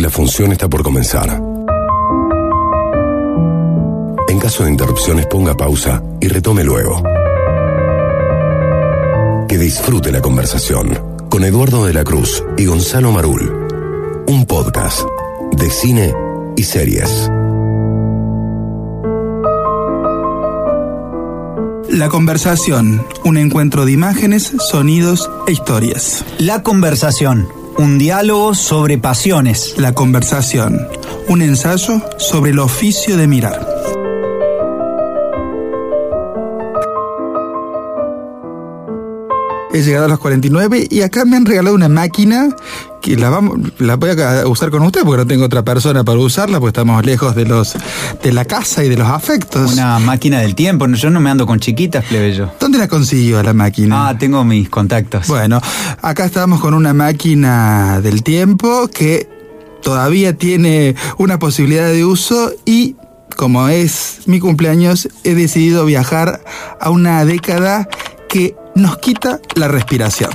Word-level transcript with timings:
La 0.00 0.08
función 0.08 0.50
está 0.50 0.66
por 0.66 0.82
comenzar. 0.82 1.28
En 4.28 4.38
caso 4.38 4.64
de 4.64 4.70
interrupciones 4.70 5.26
ponga 5.26 5.54
pausa 5.54 6.02
y 6.22 6.28
retome 6.28 6.64
luego. 6.64 7.02
Que 9.46 9.58
disfrute 9.58 10.10
la 10.10 10.22
conversación 10.22 10.98
con 11.28 11.44
Eduardo 11.44 11.84
de 11.84 11.92
la 11.92 12.02
Cruz 12.02 12.42
y 12.56 12.64
Gonzalo 12.64 13.12
Marul. 13.12 13.52
Un 14.26 14.46
podcast 14.46 15.02
de 15.52 15.68
cine 15.68 16.14
y 16.56 16.62
series. 16.62 17.30
La 21.90 22.08
conversación, 22.08 23.04
un 23.24 23.36
encuentro 23.36 23.84
de 23.84 23.92
imágenes, 23.92 24.50
sonidos 24.70 25.30
e 25.46 25.52
historias. 25.52 26.24
La 26.38 26.62
conversación, 26.62 27.48
un 27.78 27.98
diálogo 27.98 28.54
sobre 28.54 28.98
pasiones. 28.98 29.74
La 29.78 29.94
conversación, 29.94 30.88
un 31.28 31.42
ensayo 31.42 32.00
sobre 32.18 32.50
el 32.50 32.58
oficio 32.58 33.16
de 33.16 33.26
mirar. 33.26 33.66
He 39.72 39.82
llegado 39.82 40.06
a 40.06 40.08
los 40.08 40.18
49 40.18 40.88
y 40.90 41.02
acá 41.02 41.24
me 41.24 41.36
han 41.36 41.46
regalado 41.46 41.76
una 41.76 41.88
máquina 41.88 42.48
que 43.00 43.16
la 43.16 43.30
vamos 43.30 43.58
la 43.78 43.96
voy 43.96 44.10
a 44.10 44.46
usar 44.46 44.70
con 44.70 44.82
usted 44.82 45.02
porque 45.04 45.18
no 45.18 45.26
tengo 45.26 45.44
otra 45.44 45.62
persona 45.62 46.04
para 46.04 46.18
usarla 46.18 46.60
porque 46.60 46.78
estamos 46.78 47.04
lejos 47.04 47.34
de 47.34 47.44
los 47.44 47.74
de 48.22 48.32
la 48.32 48.44
casa 48.44 48.84
y 48.84 48.88
de 48.88 48.96
los 48.96 49.08
afectos. 49.08 49.72
Una 49.72 49.98
máquina 49.98 50.40
del 50.40 50.54
tiempo, 50.54 50.86
yo 50.88 51.10
no 51.10 51.20
me 51.20 51.30
ando 51.30 51.46
con 51.46 51.60
chiquitas, 51.60 52.04
plebeyo. 52.04 52.50
¿Dónde 52.60 52.78
la 52.78 52.88
consiguió 52.88 53.42
la 53.42 53.52
máquina? 53.52 54.08
Ah, 54.08 54.18
tengo 54.18 54.44
mis 54.44 54.68
contactos. 54.68 55.26
Bueno, 55.26 55.60
acá 56.02 56.24
estamos 56.24 56.60
con 56.60 56.74
una 56.74 56.94
máquina 56.94 58.00
del 58.00 58.22
tiempo 58.22 58.88
que 58.88 59.28
todavía 59.82 60.36
tiene 60.36 60.94
una 61.18 61.38
posibilidad 61.38 61.88
de 61.88 62.04
uso 62.04 62.52
y 62.64 62.96
como 63.36 63.68
es 63.68 64.20
mi 64.26 64.38
cumpleaños, 64.38 65.08
he 65.24 65.34
decidido 65.34 65.86
viajar 65.86 66.42
a 66.78 66.90
una 66.90 67.24
década 67.24 67.88
que 68.28 68.54
nos 68.74 68.98
quita 68.98 69.40
la 69.54 69.66
respiración. 69.66 70.30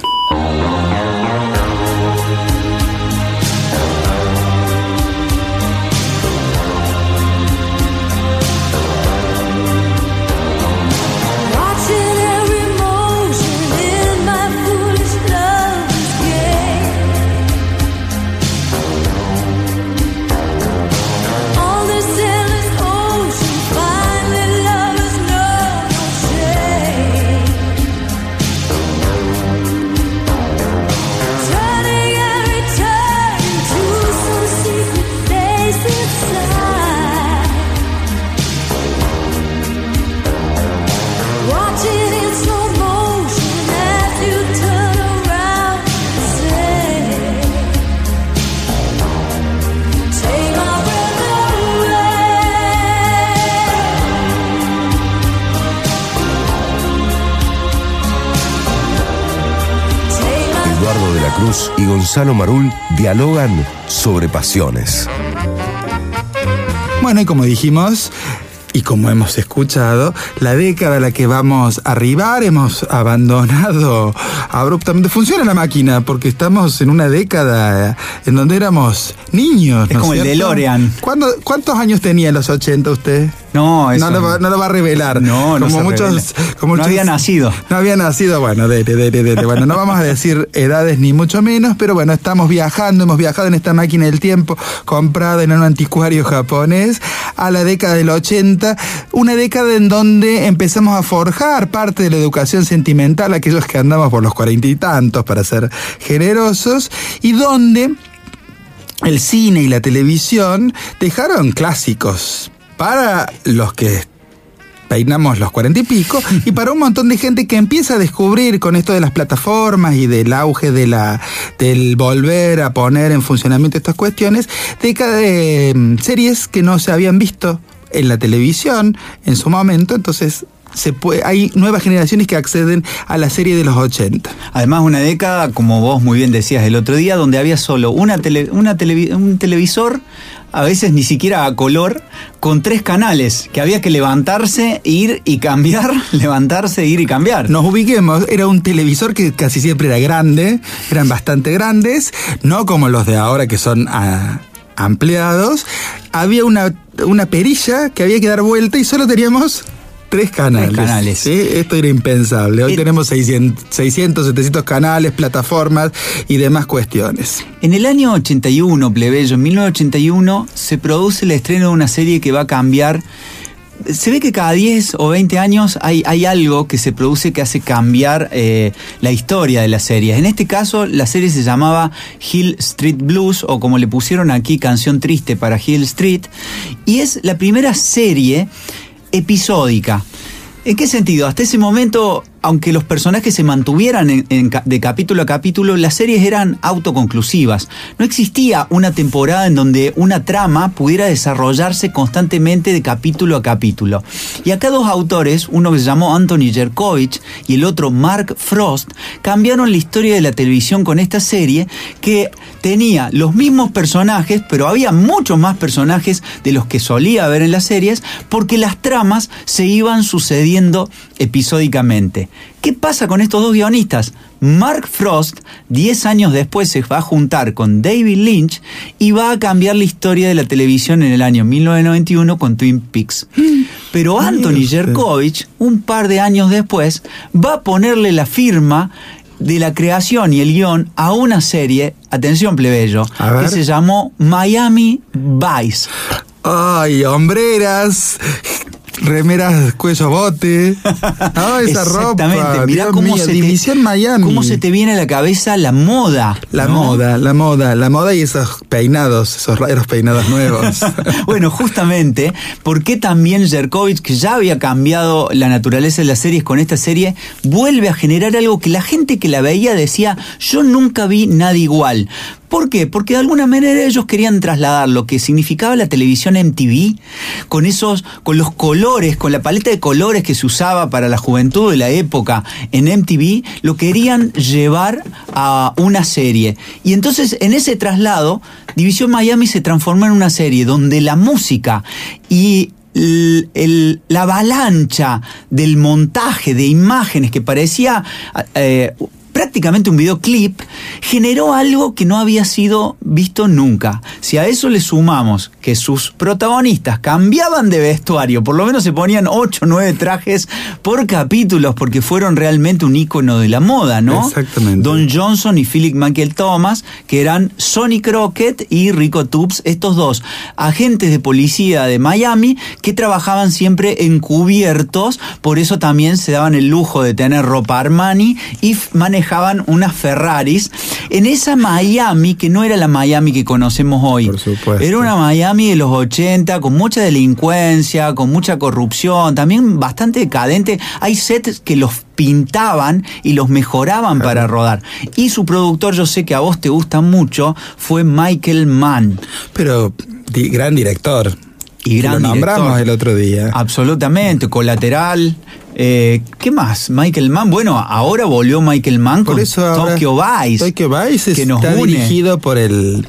Gonzalo 62.15 62.33
Marul 62.33 62.71
dialogan 62.95 63.67
sobre 63.87 64.29
pasiones. 64.29 65.09
Bueno, 67.01 67.19
y 67.19 67.25
como 67.25 67.43
dijimos, 67.43 68.09
y 68.71 68.83
como 68.83 69.09
hemos 69.09 69.37
escuchado, 69.37 70.13
la 70.39 70.55
década 70.55 70.95
a 70.95 70.99
la 71.01 71.11
que 71.11 71.27
vamos 71.27 71.81
a 71.83 71.91
arribar, 71.91 72.45
hemos 72.45 72.83
abandonado 72.83 74.15
abruptamente. 74.49 75.09
Funciona 75.09 75.43
la 75.43 75.55
máquina 75.55 76.05
porque 76.05 76.29
estamos 76.29 76.79
en 76.79 76.89
una 76.89 77.09
década 77.09 77.97
en 78.25 78.35
donde 78.35 78.55
éramos 78.55 79.13
niños. 79.33 79.91
Es 79.91 79.97
como 79.97 80.13
el 80.13 80.23
DeLorean. 80.23 80.93
¿Cuántos 81.01 81.77
años 81.77 81.99
tenía 81.99 82.29
en 82.29 82.35
los 82.35 82.49
80 82.49 82.91
usted? 82.91 83.29
No, 83.55 83.89
eso 83.89 84.11
no, 84.11 84.19
lo, 84.19 84.37
no 84.37 84.49
lo 84.49 84.59
va 84.59 84.65
a 84.65 84.69
revelar. 84.69 85.21
No, 85.21 85.57
no 85.57 85.69
como 85.69 85.83
muchos, 85.83 86.35
como 86.59 86.75
No 86.75 86.83
había 86.83 87.05
nacido. 87.05 87.53
No 87.69 87.77
había 87.77 87.95
nacido, 87.95 88.41
bueno, 88.41 88.67
dele, 88.67 88.95
dele, 88.95 89.23
dele. 89.23 89.45
Bueno, 89.45 89.65
no 89.65 89.77
vamos 89.77 89.97
a 89.97 90.03
decir 90.03 90.49
edades 90.51 90.99
ni 90.99 91.13
mucho 91.13 91.41
menos, 91.41 91.77
pero 91.79 91.93
bueno, 91.93 92.11
estamos 92.11 92.49
viajando, 92.49 93.05
hemos 93.05 93.17
viajado 93.17 93.47
en 93.47 93.53
esta 93.53 93.73
máquina 93.73 94.07
del 94.07 94.19
tiempo 94.19 94.57
comprada 94.83 95.41
en 95.43 95.53
un 95.53 95.63
anticuario 95.63 96.25
japonés 96.25 97.01
a 97.37 97.49
la 97.49 97.63
década 97.63 97.93
del 97.93 98.09
80, 98.09 98.75
una 99.13 99.35
década 99.35 99.73
en 99.75 99.87
donde 99.87 100.47
empezamos 100.47 100.99
a 100.99 101.01
forjar 101.01 101.71
parte 101.71 102.03
de 102.03 102.09
la 102.09 102.17
educación 102.17 102.65
sentimental, 102.65 103.33
aquellos 103.33 103.65
que 103.65 103.77
andamos 103.77 104.09
por 104.09 104.21
los 104.21 104.33
cuarenta 104.33 104.67
y 104.67 104.75
tantos, 104.75 105.23
para 105.23 105.45
ser 105.45 105.71
generosos, 105.99 106.91
y 107.21 107.31
donde 107.31 107.95
el 109.05 109.19
cine 109.21 109.61
y 109.61 109.69
la 109.69 109.79
televisión 109.79 110.73
dejaron 110.99 111.53
clásicos 111.53 112.51
para 112.77 113.31
los 113.43 113.73
que 113.73 114.03
peinamos 114.87 115.39
los 115.39 115.51
cuarenta 115.51 115.79
y 115.79 115.83
pico, 115.83 116.21
y 116.45 116.51
para 116.51 116.71
un 116.71 116.79
montón 116.79 117.09
de 117.09 117.17
gente 117.17 117.47
que 117.47 117.57
empieza 117.57 117.95
a 117.95 117.97
descubrir 117.97 118.59
con 118.59 118.75
esto 118.75 118.93
de 118.93 119.01
las 119.01 119.11
plataformas 119.11 119.95
y 119.95 120.07
del 120.07 120.31
auge 120.33 120.71
de 120.71 120.87
la, 120.87 121.19
del 121.57 121.95
volver 121.95 122.61
a 122.61 122.73
poner 122.73 123.11
en 123.11 123.21
funcionamiento 123.21 123.77
estas 123.77 123.95
cuestiones, 123.95 124.47
de, 124.81 124.93
de 124.93 125.73
mm, 125.75 125.97
series 125.97 126.47
que 126.47 126.61
no 126.61 126.79
se 126.79 126.91
habían 126.91 127.19
visto 127.19 127.59
en 127.91 128.07
la 128.07 128.17
televisión 128.17 128.97
en 129.25 129.35
su 129.35 129.49
momento, 129.49 129.95
entonces 129.95 130.45
se 130.75 130.93
puede, 130.93 131.23
hay 131.25 131.51
nuevas 131.55 131.81
generaciones 131.81 132.27
que 132.27 132.35
acceden 132.35 132.83
a 133.07 133.17
la 133.17 133.29
serie 133.29 133.55
de 133.55 133.63
los 133.63 133.75
80. 133.75 134.29
Además, 134.53 134.81
una 134.81 134.99
década, 134.99 135.51
como 135.51 135.81
vos 135.81 136.03
muy 136.03 136.19
bien 136.19 136.31
decías 136.31 136.63
el 136.63 136.75
otro 136.75 136.95
día, 136.95 137.15
donde 137.15 137.37
había 137.37 137.57
solo 137.57 137.91
una 137.91 138.15
una 138.51 138.77
un 139.15 139.37
televisor, 139.39 140.01
a 140.51 140.63
veces 140.63 140.93
ni 140.93 141.03
siquiera 141.03 141.45
a 141.45 141.55
color, 141.55 142.03
con 142.39 142.61
tres 142.61 142.81
canales, 142.81 143.49
que 143.51 143.61
había 143.61 143.81
que 143.81 143.89
levantarse, 143.89 144.81
ir 144.83 145.21
y 145.25 145.39
cambiar, 145.39 145.91
levantarse, 146.11 146.85
ir 146.85 146.99
y 146.99 147.05
cambiar. 147.05 147.49
Nos 147.49 147.65
ubiquemos, 147.65 148.25
era 148.29 148.47
un 148.47 148.61
televisor 148.61 149.13
que 149.13 149.33
casi 149.33 149.61
siempre 149.61 149.87
era 149.87 149.99
grande, 149.99 150.59
eran 150.91 151.09
bastante 151.09 151.51
grandes, 151.51 152.13
no 152.43 152.65
como 152.65 152.89
los 152.89 153.05
de 153.05 153.15
ahora 153.15 153.47
que 153.47 153.57
son... 153.57 153.87
Ah, 153.89 154.41
ampliados, 154.77 155.65
había 156.11 156.43
una, 156.43 156.73
una 157.05 157.27
perilla 157.27 157.89
que 157.91 158.03
había 158.03 158.19
que 158.19 158.27
dar 158.27 158.41
vuelta 158.41 158.77
y 158.77 158.83
solo 158.83 159.07
teníamos 159.07 159.63
Tres 160.15 160.31
canales. 160.31 160.73
canales. 160.73 161.27
Esto 161.27 161.75
era 161.75 161.89
impensable. 161.89 162.63
Hoy 162.63 162.77
tenemos 162.77 163.07
600, 163.07 163.65
600, 163.69 164.27
700 164.27 164.63
canales, 164.63 165.11
plataformas 165.11 165.91
y 166.29 166.37
demás 166.37 166.67
cuestiones. 166.67 167.43
En 167.61 167.73
el 167.73 167.85
año 167.85 168.13
81, 168.13 168.93
plebeyo, 168.93 169.35
en 169.35 169.43
1981, 169.43 170.47
se 170.53 170.77
produce 170.77 171.25
el 171.25 171.31
estreno 171.31 171.67
de 171.67 171.73
una 171.73 171.89
serie 171.89 172.21
que 172.21 172.31
va 172.31 172.41
a 172.41 172.47
cambiar 172.47 173.03
se 173.91 174.09
ve 174.09 174.21
que 174.21 174.31
cada 174.31 174.53
10 174.53 174.95
o 174.99 175.09
20 175.09 175.37
años 175.37 175.77
hay, 175.81 176.01
hay 176.05 176.25
algo 176.25 176.65
que 176.65 176.77
se 176.77 176.93
produce 176.93 177.33
que 177.33 177.41
hace 177.41 177.59
cambiar 177.59 178.29
eh, 178.31 178.71
la 179.01 179.11
historia 179.11 179.61
de 179.61 179.67
la 179.67 179.79
serie. 179.79 180.15
En 180.15 180.25
este 180.25 180.47
caso, 180.47 180.85
la 180.85 181.05
serie 181.05 181.29
se 181.29 181.43
llamaba 181.43 181.91
Hill 182.31 182.55
Street 182.59 182.97
Blues, 182.97 183.45
o 183.47 183.59
como 183.59 183.77
le 183.77 183.87
pusieron 183.87 184.31
aquí, 184.31 184.59
Canción 184.59 185.01
Triste 185.01 185.35
para 185.35 185.59
Hill 185.63 185.83
Street, 185.83 186.21
y 186.85 187.01
es 187.01 187.19
la 187.23 187.37
primera 187.37 187.73
serie 187.73 188.47
episódica. 189.11 190.03
¿En 190.65 190.75
qué 190.75 190.87
sentido? 190.87 191.27
Hasta 191.27 191.43
ese 191.43 191.57
momento 191.57 192.23
aunque 192.45 192.71
los 192.71 192.83
personajes 192.83 193.33
se 193.33 193.43
mantuvieran 193.43 194.07
de 194.27 194.79
capítulo 194.79 195.23
a 195.23 195.25
capítulo, 195.25 195.77
las 195.77 195.95
series 195.95 196.23
eran 196.23 196.59
autoconclusivas. 196.61 197.69
No 197.97 198.05
existía 198.05 198.67
una 198.69 198.91
temporada 198.91 199.47
en 199.47 199.55
donde 199.55 199.93
una 199.95 200.25
trama 200.25 200.69
pudiera 200.69 201.05
desarrollarse 201.05 201.91
constantemente 201.91 202.71
de 202.71 202.83
capítulo 202.83 203.35
a 203.35 203.41
capítulo. 203.41 204.03
Y 204.43 204.51
acá 204.51 204.69
dos 204.69 204.87
autores, 204.87 205.47
uno 205.49 205.71
que 205.71 205.79
se 205.79 205.85
llamó 205.85 206.15
Anthony 206.15 206.53
Jerkovich 206.53 207.19
y 207.47 207.55
el 207.55 207.63
otro 207.63 207.89
Mark 207.89 208.35
Frost, 208.37 208.91
cambiaron 209.23 209.71
la 209.71 209.77
historia 209.77 210.13
de 210.13 210.21
la 210.21 210.31
televisión 210.31 210.83
con 210.83 210.99
esta 210.99 211.21
serie 211.21 211.67
que 211.99 212.29
tenía 212.61 213.09
los 213.11 213.33
mismos 213.33 213.71
personajes, 213.71 214.43
pero 214.47 214.67
había 214.67 214.91
muchos 214.91 215.39
más 215.39 215.57
personajes 215.57 216.21
de 216.43 216.51
los 216.51 216.67
que 216.67 216.79
solía 216.79 217.25
haber 217.25 217.41
en 217.41 217.51
las 217.51 217.63
series, 217.63 218.03
porque 218.29 218.59
las 218.59 218.79
tramas 218.79 219.31
se 219.45 219.65
iban 219.65 220.03
sucediendo 220.03 220.91
episódicamente. 221.17 222.29
¿Qué 222.61 222.73
pasa 222.73 223.07
con 223.07 223.21
estos 223.21 223.41
dos 223.43 223.53
guionistas? 223.53 224.13
Mark 224.39 224.87
Frost, 224.87 225.39
10 225.69 226.05
años 226.05 226.33
después, 226.33 226.69
se 226.69 226.81
va 226.81 226.97
a 226.97 227.01
juntar 227.01 227.53
con 227.53 227.81
David 227.81 228.17
Lynch 228.17 228.61
y 228.99 229.11
va 229.11 229.31
a 229.31 229.39
cambiar 229.39 229.75
la 229.75 229.83
historia 229.83 230.27
de 230.27 230.35
la 230.35 230.45
televisión 230.45 231.03
en 231.03 231.11
el 231.11 231.21
año 231.21 231.45
1991 231.45 232.37
con 232.37 232.57
Twin 232.57 232.81
Peaks. 232.81 233.27
Pero 233.91 234.19
Anthony 234.19 234.67
Yerkovich, 234.67 235.47
un 235.57 235.81
par 235.81 236.07
de 236.07 236.19
años 236.19 236.49
después, 236.49 237.03
va 237.35 237.55
a 237.55 237.61
ponerle 237.61 238.11
la 238.11 238.25
firma 238.25 238.91
de 239.39 239.59
la 239.59 239.73
creación 239.73 240.33
y 240.33 240.41
el 240.41 240.53
guion 240.53 240.89
a 240.95 241.13
una 241.13 241.41
serie, 241.41 241.95
atención 242.09 242.55
plebeyo, 242.55 243.05
que 243.41 243.49
se 243.49 243.63
llamó 243.63 244.13
Miami 244.17 245.01
Vice. 245.13 245.89
Ay, 246.43 247.03
hombreras, 247.03 248.19
remeras 249.01 249.73
cuello 249.75 250.09
bote. 250.09 250.75
Ay, 251.35 251.65
esa 251.69 251.81
Exactamente, 251.83 252.43
ropa. 252.43 252.65
mirá 252.65 252.83
Dios 252.85 252.93
cómo 252.93 253.17
se 253.17 253.31
División 253.31 253.77
te, 253.77 253.83
Miami. 253.83 254.23
cómo 254.23 254.43
se 254.43 254.57
te 254.57 254.71
viene 254.71 254.93
a 254.93 254.95
la 254.95 255.07
cabeza 255.07 255.57
la 255.57 255.71
moda. 255.71 256.39
La 256.51 256.65
¿no? 256.67 256.73
moda, 256.83 257.17
la 257.17 257.33
moda, 257.33 257.75
la 257.75 257.89
moda 257.89 258.13
y 258.13 258.21
esos 258.21 258.61
peinados, 258.69 259.35
esos 259.35 259.59
raros 259.59 259.87
peinados 259.87 260.29
nuevos. 260.29 260.79
bueno, 261.25 261.49
justamente, 261.49 262.33
¿por 262.63 262.83
qué 262.83 262.97
también 262.97 263.47
Jerkovich, 263.47 264.01
que 264.01 264.15
ya 264.15 264.35
había 264.35 264.59
cambiado 264.59 265.29
la 265.33 265.49
naturaleza 265.49 266.01
de 266.01 266.07
las 266.07 266.19
series 266.19 266.43
con 266.43 266.59
esta 266.59 266.77
serie, 266.77 267.15
vuelve 267.43 267.89
a 267.89 267.93
generar 267.93 268.35
algo 268.35 268.59
que 268.59 268.69
la 268.69 268.81
gente 268.81 269.19
que 269.19 269.27
la 269.27 269.41
veía 269.41 269.75
decía, 269.75 270.17
yo 270.39 270.63
nunca 270.63 271.07
vi 271.07 271.27
nada 271.27 271.55
igual? 271.57 272.09
¿Por 272.49 272.69
qué? 272.69 272.87
Porque 272.87 273.13
de 273.13 273.19
alguna 273.19 273.47
manera 273.47 273.83
ellos 273.83 274.05
querían 274.05 274.39
trasladar 274.39 274.87
lo 274.89 275.05
que 275.05 275.19
significaba 275.19 275.75
la 275.75 275.87
televisión 275.87 276.35
MTV, 276.35 276.95
con 277.47 277.65
esos, 277.65 278.03
con 278.23 278.37
los 278.37 278.51
colores, 278.51 279.17
con 279.17 279.31
la 279.31 279.41
paleta 279.41 279.69
de 279.69 279.79
colores 279.79 280.23
que 280.23 280.35
se 280.35 280.45
usaba 280.45 280.89
para 280.89 281.09
la 281.09 281.17
juventud 281.17 281.71
de 281.71 281.77
la 281.77 281.89
época 281.89 282.43
en 282.71 282.85
MTV, 282.85 283.43
lo 283.61 283.75
querían 283.77 284.31
llevar 284.33 285.03
a 285.33 285.73
una 285.77 286.03
serie. 286.03 286.57
Y 286.83 286.93
entonces 286.93 287.37
en 287.41 287.53
ese 287.53 287.75
traslado, 287.75 288.41
División 288.75 289.11
Miami 289.11 289.47
se 289.47 289.61
transformó 289.61 290.05
en 290.05 290.11
una 290.11 290.29
serie 290.29 290.65
donde 290.65 291.01
la 291.01 291.15
música 291.15 291.83
y 292.29 292.71
la 292.95 294.21
avalancha 294.21 295.21
del 295.49 295.75
montaje 295.75 296.53
de 296.53 296.65
imágenes 296.65 297.31
que 297.31 297.41
parecía 297.41 298.03
eh, 298.53 298.93
prácticamente 299.35 299.89
un 299.89 299.97
videoclip, 299.97 300.61
generó 301.01 301.53
algo 301.53 301.93
que 301.93 302.05
no 302.05 302.17
había 302.17 302.45
sido 302.45 302.95
visto 303.01 303.49
nunca. 303.49 304.01
Si 304.21 304.37
a 304.37 304.47
eso 304.47 304.69
le 304.69 304.79
sumamos 304.79 305.51
que 305.59 305.75
sus 305.75 306.11
protagonistas 306.11 306.99
cambiaban 306.99 307.69
de 307.69 307.79
vestuario, 307.79 308.45
por 308.45 308.55
lo 308.55 308.65
menos 308.65 308.83
se 308.83 308.93
ponían 308.93 309.27
8 309.27 309.59
o 309.63 309.65
9 309.65 309.91
trajes 309.99 310.47
por 310.81 311.05
capítulos, 311.05 311.75
porque 311.75 312.01
fueron 312.01 312.37
realmente 312.37 312.85
un 312.85 312.95
ícono 312.95 313.37
de 313.39 313.49
la 313.49 313.59
moda, 313.59 313.99
¿no? 313.99 314.25
Exactamente. 314.25 314.81
Don 314.87 315.09
Johnson 315.09 315.57
y 315.57 315.65
Philip 315.65 315.95
Michael 315.95 316.33
Thomas, 316.33 316.85
que 317.05 317.19
eran 317.19 317.51
Sonny 317.57 317.99
Crockett 317.99 318.65
y 318.69 318.93
Rico 318.93 319.25
Tubbs, 319.25 319.61
estos 319.65 319.97
dos 319.97 320.23
agentes 320.55 321.11
de 321.11 321.19
policía 321.19 321.83
de 321.83 321.99
Miami 321.99 322.57
que 322.81 322.93
trabajaban 322.93 323.51
siempre 323.51 324.05
encubiertos, 324.05 325.19
por 325.41 325.59
eso 325.59 325.77
también 325.77 326.17
se 326.17 326.31
daban 326.31 326.55
el 326.55 326.69
lujo 326.69 327.03
de 327.03 327.13
tener 327.13 327.43
ropa 327.43 327.81
Armani 327.81 328.37
y 328.61 328.71
f- 328.71 328.89
manejaban 329.25 329.63
unas 329.67 329.93
Ferraris 329.93 330.71
en 331.09 331.25
esa 331.25 331.55
Miami 331.55 332.35
que 332.35 332.49
no 332.49 332.63
era 332.63 332.77
la 332.77 332.87
Miami 332.87 333.31
que 333.33 333.43
conocemos 333.43 334.01
hoy. 334.03 334.27
Por 334.27 334.39
supuesto. 334.39 334.83
Era 334.83 334.97
una 334.99 335.15
Miami 335.15 335.69
de 335.69 335.75
los 335.75 335.89
80 335.91 336.59
con 336.59 336.75
mucha 336.77 337.01
delincuencia, 337.01 338.13
con 338.13 338.31
mucha 338.31 338.59
corrupción, 338.59 339.33
también 339.33 339.79
bastante 339.79 340.19
decadente. 340.19 340.79
Hay 341.01 341.15
sets 341.15 341.59
que 341.59 341.75
los 341.75 342.05
pintaban 342.15 343.03
y 343.23 343.33
los 343.33 343.49
mejoraban 343.49 344.19
para 344.19 344.45
rodar. 344.47 344.81
Y 345.15 345.29
su 345.29 345.45
productor, 345.45 345.95
yo 345.95 346.05
sé 346.05 346.23
que 346.23 346.35
a 346.35 346.39
vos 346.39 346.61
te 346.61 346.69
gusta 346.69 347.01
mucho, 347.01 347.55
fue 347.77 348.03
Michael 348.03 348.67
Mann. 348.67 349.19
Pero 349.53 349.91
di- 350.31 350.49
gran 350.49 350.75
director. 350.75 351.35
Y 351.87 351.99
gran 351.99 352.13
Lo 352.13 352.29
nombramos 352.29 352.77
director. 352.77 352.81
el 352.81 352.89
otro 352.89 353.15
día. 353.15 353.51
Absolutamente, 353.53 354.47
colateral. 354.49 355.35
Eh, 355.77 356.21
¿Qué 356.39 356.51
más? 356.51 356.89
Michael 356.89 357.29
Mann. 357.29 357.49
Bueno, 357.49 357.77
ahora 357.77 358.23
volvió 358.25 358.61
Michael 358.61 358.97
Mann 358.99 359.25
Por 359.25 359.33
con 359.35 359.43
eso 359.43 359.65
ahora- 359.65 359.91
Tokyo 359.95 360.15
Vice. 360.15 360.65
Tokyo 360.71 360.89
Vice 360.89 361.33
que 361.33 361.45
nos 361.45 361.61
está 361.61 361.75
une. 361.75 361.91
dirigido 361.91 362.39
por 362.39 362.57
el 362.57 363.05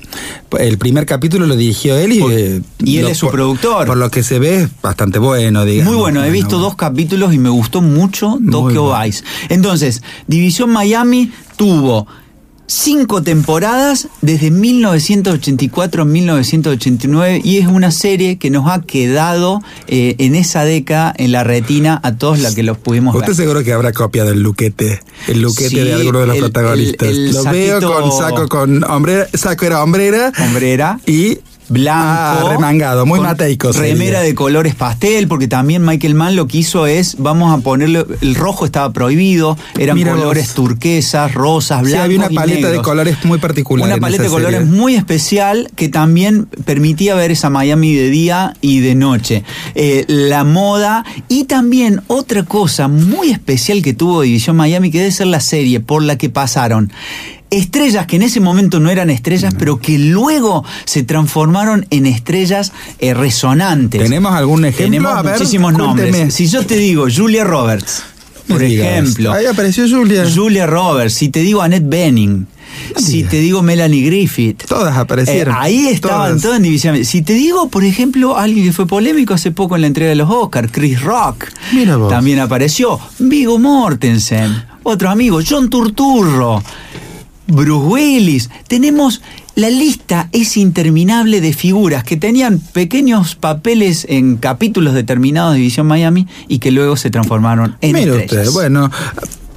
el 0.58 0.78
primer 0.78 1.06
capítulo 1.06 1.46
lo 1.46 1.54
dirigió 1.54 1.96
él 1.96 2.12
y 2.14 2.20
Por- 2.20 2.32
eh, 2.32 2.62
y 2.82 2.96
él 2.96 3.04
lo- 3.04 3.08
es 3.10 3.18
su 3.18 3.26
por- 3.26 3.34
productor. 3.36 3.86
Por 3.86 3.96
lo 3.96 4.10
que 4.10 4.22
se 4.24 4.38
ve 4.40 4.62
es 4.62 4.68
bastante 4.82 5.18
bueno, 5.20 5.64
digamos. 5.64 5.92
Muy 5.92 6.00
bueno, 6.00 6.24
he 6.24 6.30
visto 6.30 6.58
dos 6.58 6.74
capítulos 6.76 7.32
y 7.34 7.38
me 7.38 7.50
gustó 7.50 7.82
mucho 7.82 8.38
Tokyo. 8.50 8.92
Vice. 9.00 9.22
Entonces, 9.48 10.02
División 10.26 10.70
Miami 10.70 11.30
tuvo 11.56 12.06
cinco 12.66 13.22
temporadas 13.22 14.08
desde 14.22 14.50
1984 14.50 16.02
a 16.02 16.04
1989 16.04 17.40
y 17.44 17.58
es 17.58 17.66
una 17.66 17.90
serie 17.90 18.38
que 18.38 18.50
nos 18.50 18.68
ha 18.68 18.82
quedado 18.82 19.60
eh, 19.86 20.16
en 20.18 20.34
esa 20.34 20.64
década 20.64 21.14
en 21.16 21.32
la 21.32 21.44
retina 21.44 22.00
a 22.02 22.16
todos 22.16 22.38
los 22.40 22.54
que 22.54 22.62
los 22.62 22.76
pudimos 22.78 23.14
Usted 23.14 23.28
ver. 23.28 23.36
seguro 23.36 23.62
que 23.64 23.72
habrá 23.72 23.92
copiado 23.92 24.30
el 24.30 24.40
luquete, 24.42 25.00
el 25.28 25.42
luquete 25.42 25.68
Sí, 25.70 25.76
de 25.76 25.94
alguno 25.94 26.20
de 26.20 26.26
los 26.26 26.36
el- 26.36 26.42
protagonistas. 26.42 27.08
el- 27.08 27.26
el 27.28 27.32
Lo 27.32 27.44
veo 27.44 27.80
con 27.80 28.12
saco 28.12 28.48
con 28.48 28.84
hombrera, 28.84 29.26
saco 29.34 29.64
era 29.64 29.82
hombrera 29.82 30.32
Hombrera. 30.38 30.98
y 31.06 31.38
Blanco. 31.68 32.46
Ah, 32.46 32.46
remangado, 32.50 33.06
muy 33.06 33.20
mateico. 33.20 33.72
Remera 33.72 34.20
de 34.20 34.34
colores 34.34 34.74
pastel, 34.74 35.28
porque 35.28 35.48
también 35.48 35.84
Michael 35.84 36.14
Mann 36.14 36.36
lo 36.36 36.46
que 36.46 36.58
hizo 36.58 36.86
es, 36.86 37.16
vamos 37.18 37.52
a 37.52 37.62
ponerle, 37.62 38.04
el 38.20 38.34
rojo 38.34 38.64
estaba 38.64 38.92
prohibido, 38.92 39.56
eran 39.78 39.96
Mira 39.96 40.12
colores 40.12 40.46
vos. 40.46 40.54
turquesas, 40.54 41.34
rosas, 41.34 41.80
Sí, 41.80 41.86
blancos. 41.86 42.04
había 42.04 42.18
una 42.18 42.28
y 42.30 42.34
paleta 42.34 42.70
de 42.70 42.78
colores 42.82 43.16
muy 43.24 43.38
particular. 43.38 43.86
Una 43.88 43.98
paleta 43.98 44.22
de 44.22 44.28
colores 44.28 44.60
serie. 44.60 44.72
muy 44.72 44.94
especial 44.94 45.68
que 45.74 45.88
también 45.88 46.46
permitía 46.64 47.14
ver 47.14 47.30
esa 47.30 47.50
Miami 47.50 47.94
de 47.94 48.10
día 48.10 48.54
y 48.60 48.80
de 48.80 48.94
noche. 48.94 49.42
Eh, 49.74 50.04
la 50.08 50.44
moda 50.44 51.04
y 51.28 51.44
también 51.44 52.02
otra 52.06 52.44
cosa 52.44 52.88
muy 52.88 53.30
especial 53.30 53.82
que 53.82 53.92
tuvo 53.94 54.22
División 54.22 54.56
Miami, 54.56 54.90
que 54.90 54.98
debe 54.98 55.10
ser 55.12 55.26
la 55.26 55.40
serie 55.40 55.80
por 55.80 56.02
la 56.02 56.16
que 56.16 56.30
pasaron. 56.30 56.92
Estrellas 57.50 58.06
que 58.06 58.16
en 58.16 58.22
ese 58.22 58.40
momento 58.40 58.80
no 58.80 58.90
eran 58.90 59.08
estrellas, 59.08 59.54
pero 59.56 59.78
que 59.78 59.98
luego 59.98 60.64
se 60.84 61.04
transformaron 61.04 61.86
en 61.90 62.06
estrellas 62.06 62.72
eh, 62.98 63.14
resonantes. 63.14 64.02
¿Tenemos 64.02 64.32
algún 64.32 64.64
ejemplo? 64.64 64.84
Tenemos 64.86 65.22
ver, 65.22 65.38
muchísimos 65.38 65.72
cuénteme. 65.74 66.10
nombres. 66.10 66.34
Si 66.34 66.48
yo 66.48 66.66
te 66.66 66.76
digo 66.76 67.06
Julia 67.14 67.44
Roberts, 67.44 68.02
por 68.48 68.62
ejemplo. 68.62 69.32
Ahí 69.32 69.46
apareció 69.46 69.88
Julia. 69.88 70.24
Julia 70.32 70.66
Roberts, 70.66 71.14
si 71.14 71.28
te 71.28 71.40
digo 71.40 71.62
Annette 71.62 71.88
Benning, 71.88 72.46
si 72.96 73.18
digas. 73.18 73.30
te 73.30 73.38
digo 73.38 73.62
Melanie 73.62 74.02
Griffith. 74.06 74.64
Todas 74.66 74.96
aparecieron. 74.96 75.54
Eh, 75.54 75.58
ahí 75.60 75.86
estaban 75.88 76.28
Todas. 76.30 76.42
todas 76.42 76.56
en 76.58 76.62
división. 76.64 77.04
Si 77.04 77.22
te 77.22 77.32
digo, 77.34 77.68
por 77.68 77.84
ejemplo, 77.84 78.36
alguien 78.36 78.64
que 78.66 78.72
fue 78.72 78.86
polémico 78.86 79.34
hace 79.34 79.52
poco 79.52 79.76
en 79.76 79.82
la 79.82 79.86
entrega 79.86 80.10
de 80.10 80.16
los 80.16 80.28
Oscars, 80.30 80.70
Chris 80.72 81.00
Rock. 81.00 81.44
Mira 81.72 81.96
vos. 81.96 82.08
También 82.10 82.40
apareció. 82.40 82.98
Vigo 83.20 83.58
Mortensen. 83.58 84.64
Otro 84.82 85.10
amigo, 85.10 85.40
John 85.48 85.68
Turturro. 85.70 86.62
Bruce 87.46 87.86
Willis. 87.86 88.50
Tenemos. 88.68 89.22
La 89.54 89.70
lista 89.70 90.28
es 90.32 90.58
interminable 90.58 91.40
de 91.40 91.54
figuras 91.54 92.04
que 92.04 92.18
tenían 92.18 92.58
pequeños 92.58 93.36
papeles 93.36 94.06
en 94.06 94.36
capítulos 94.36 94.92
determinados 94.92 95.54
de 95.54 95.60
División 95.60 95.86
Miami 95.86 96.26
y 96.46 96.58
que 96.58 96.70
luego 96.70 96.98
se 96.98 97.08
transformaron 97.08 97.74
en 97.80 97.92
Mire 97.94 98.18
estrellas. 98.18 98.48
usted, 98.48 98.52
bueno. 98.52 98.90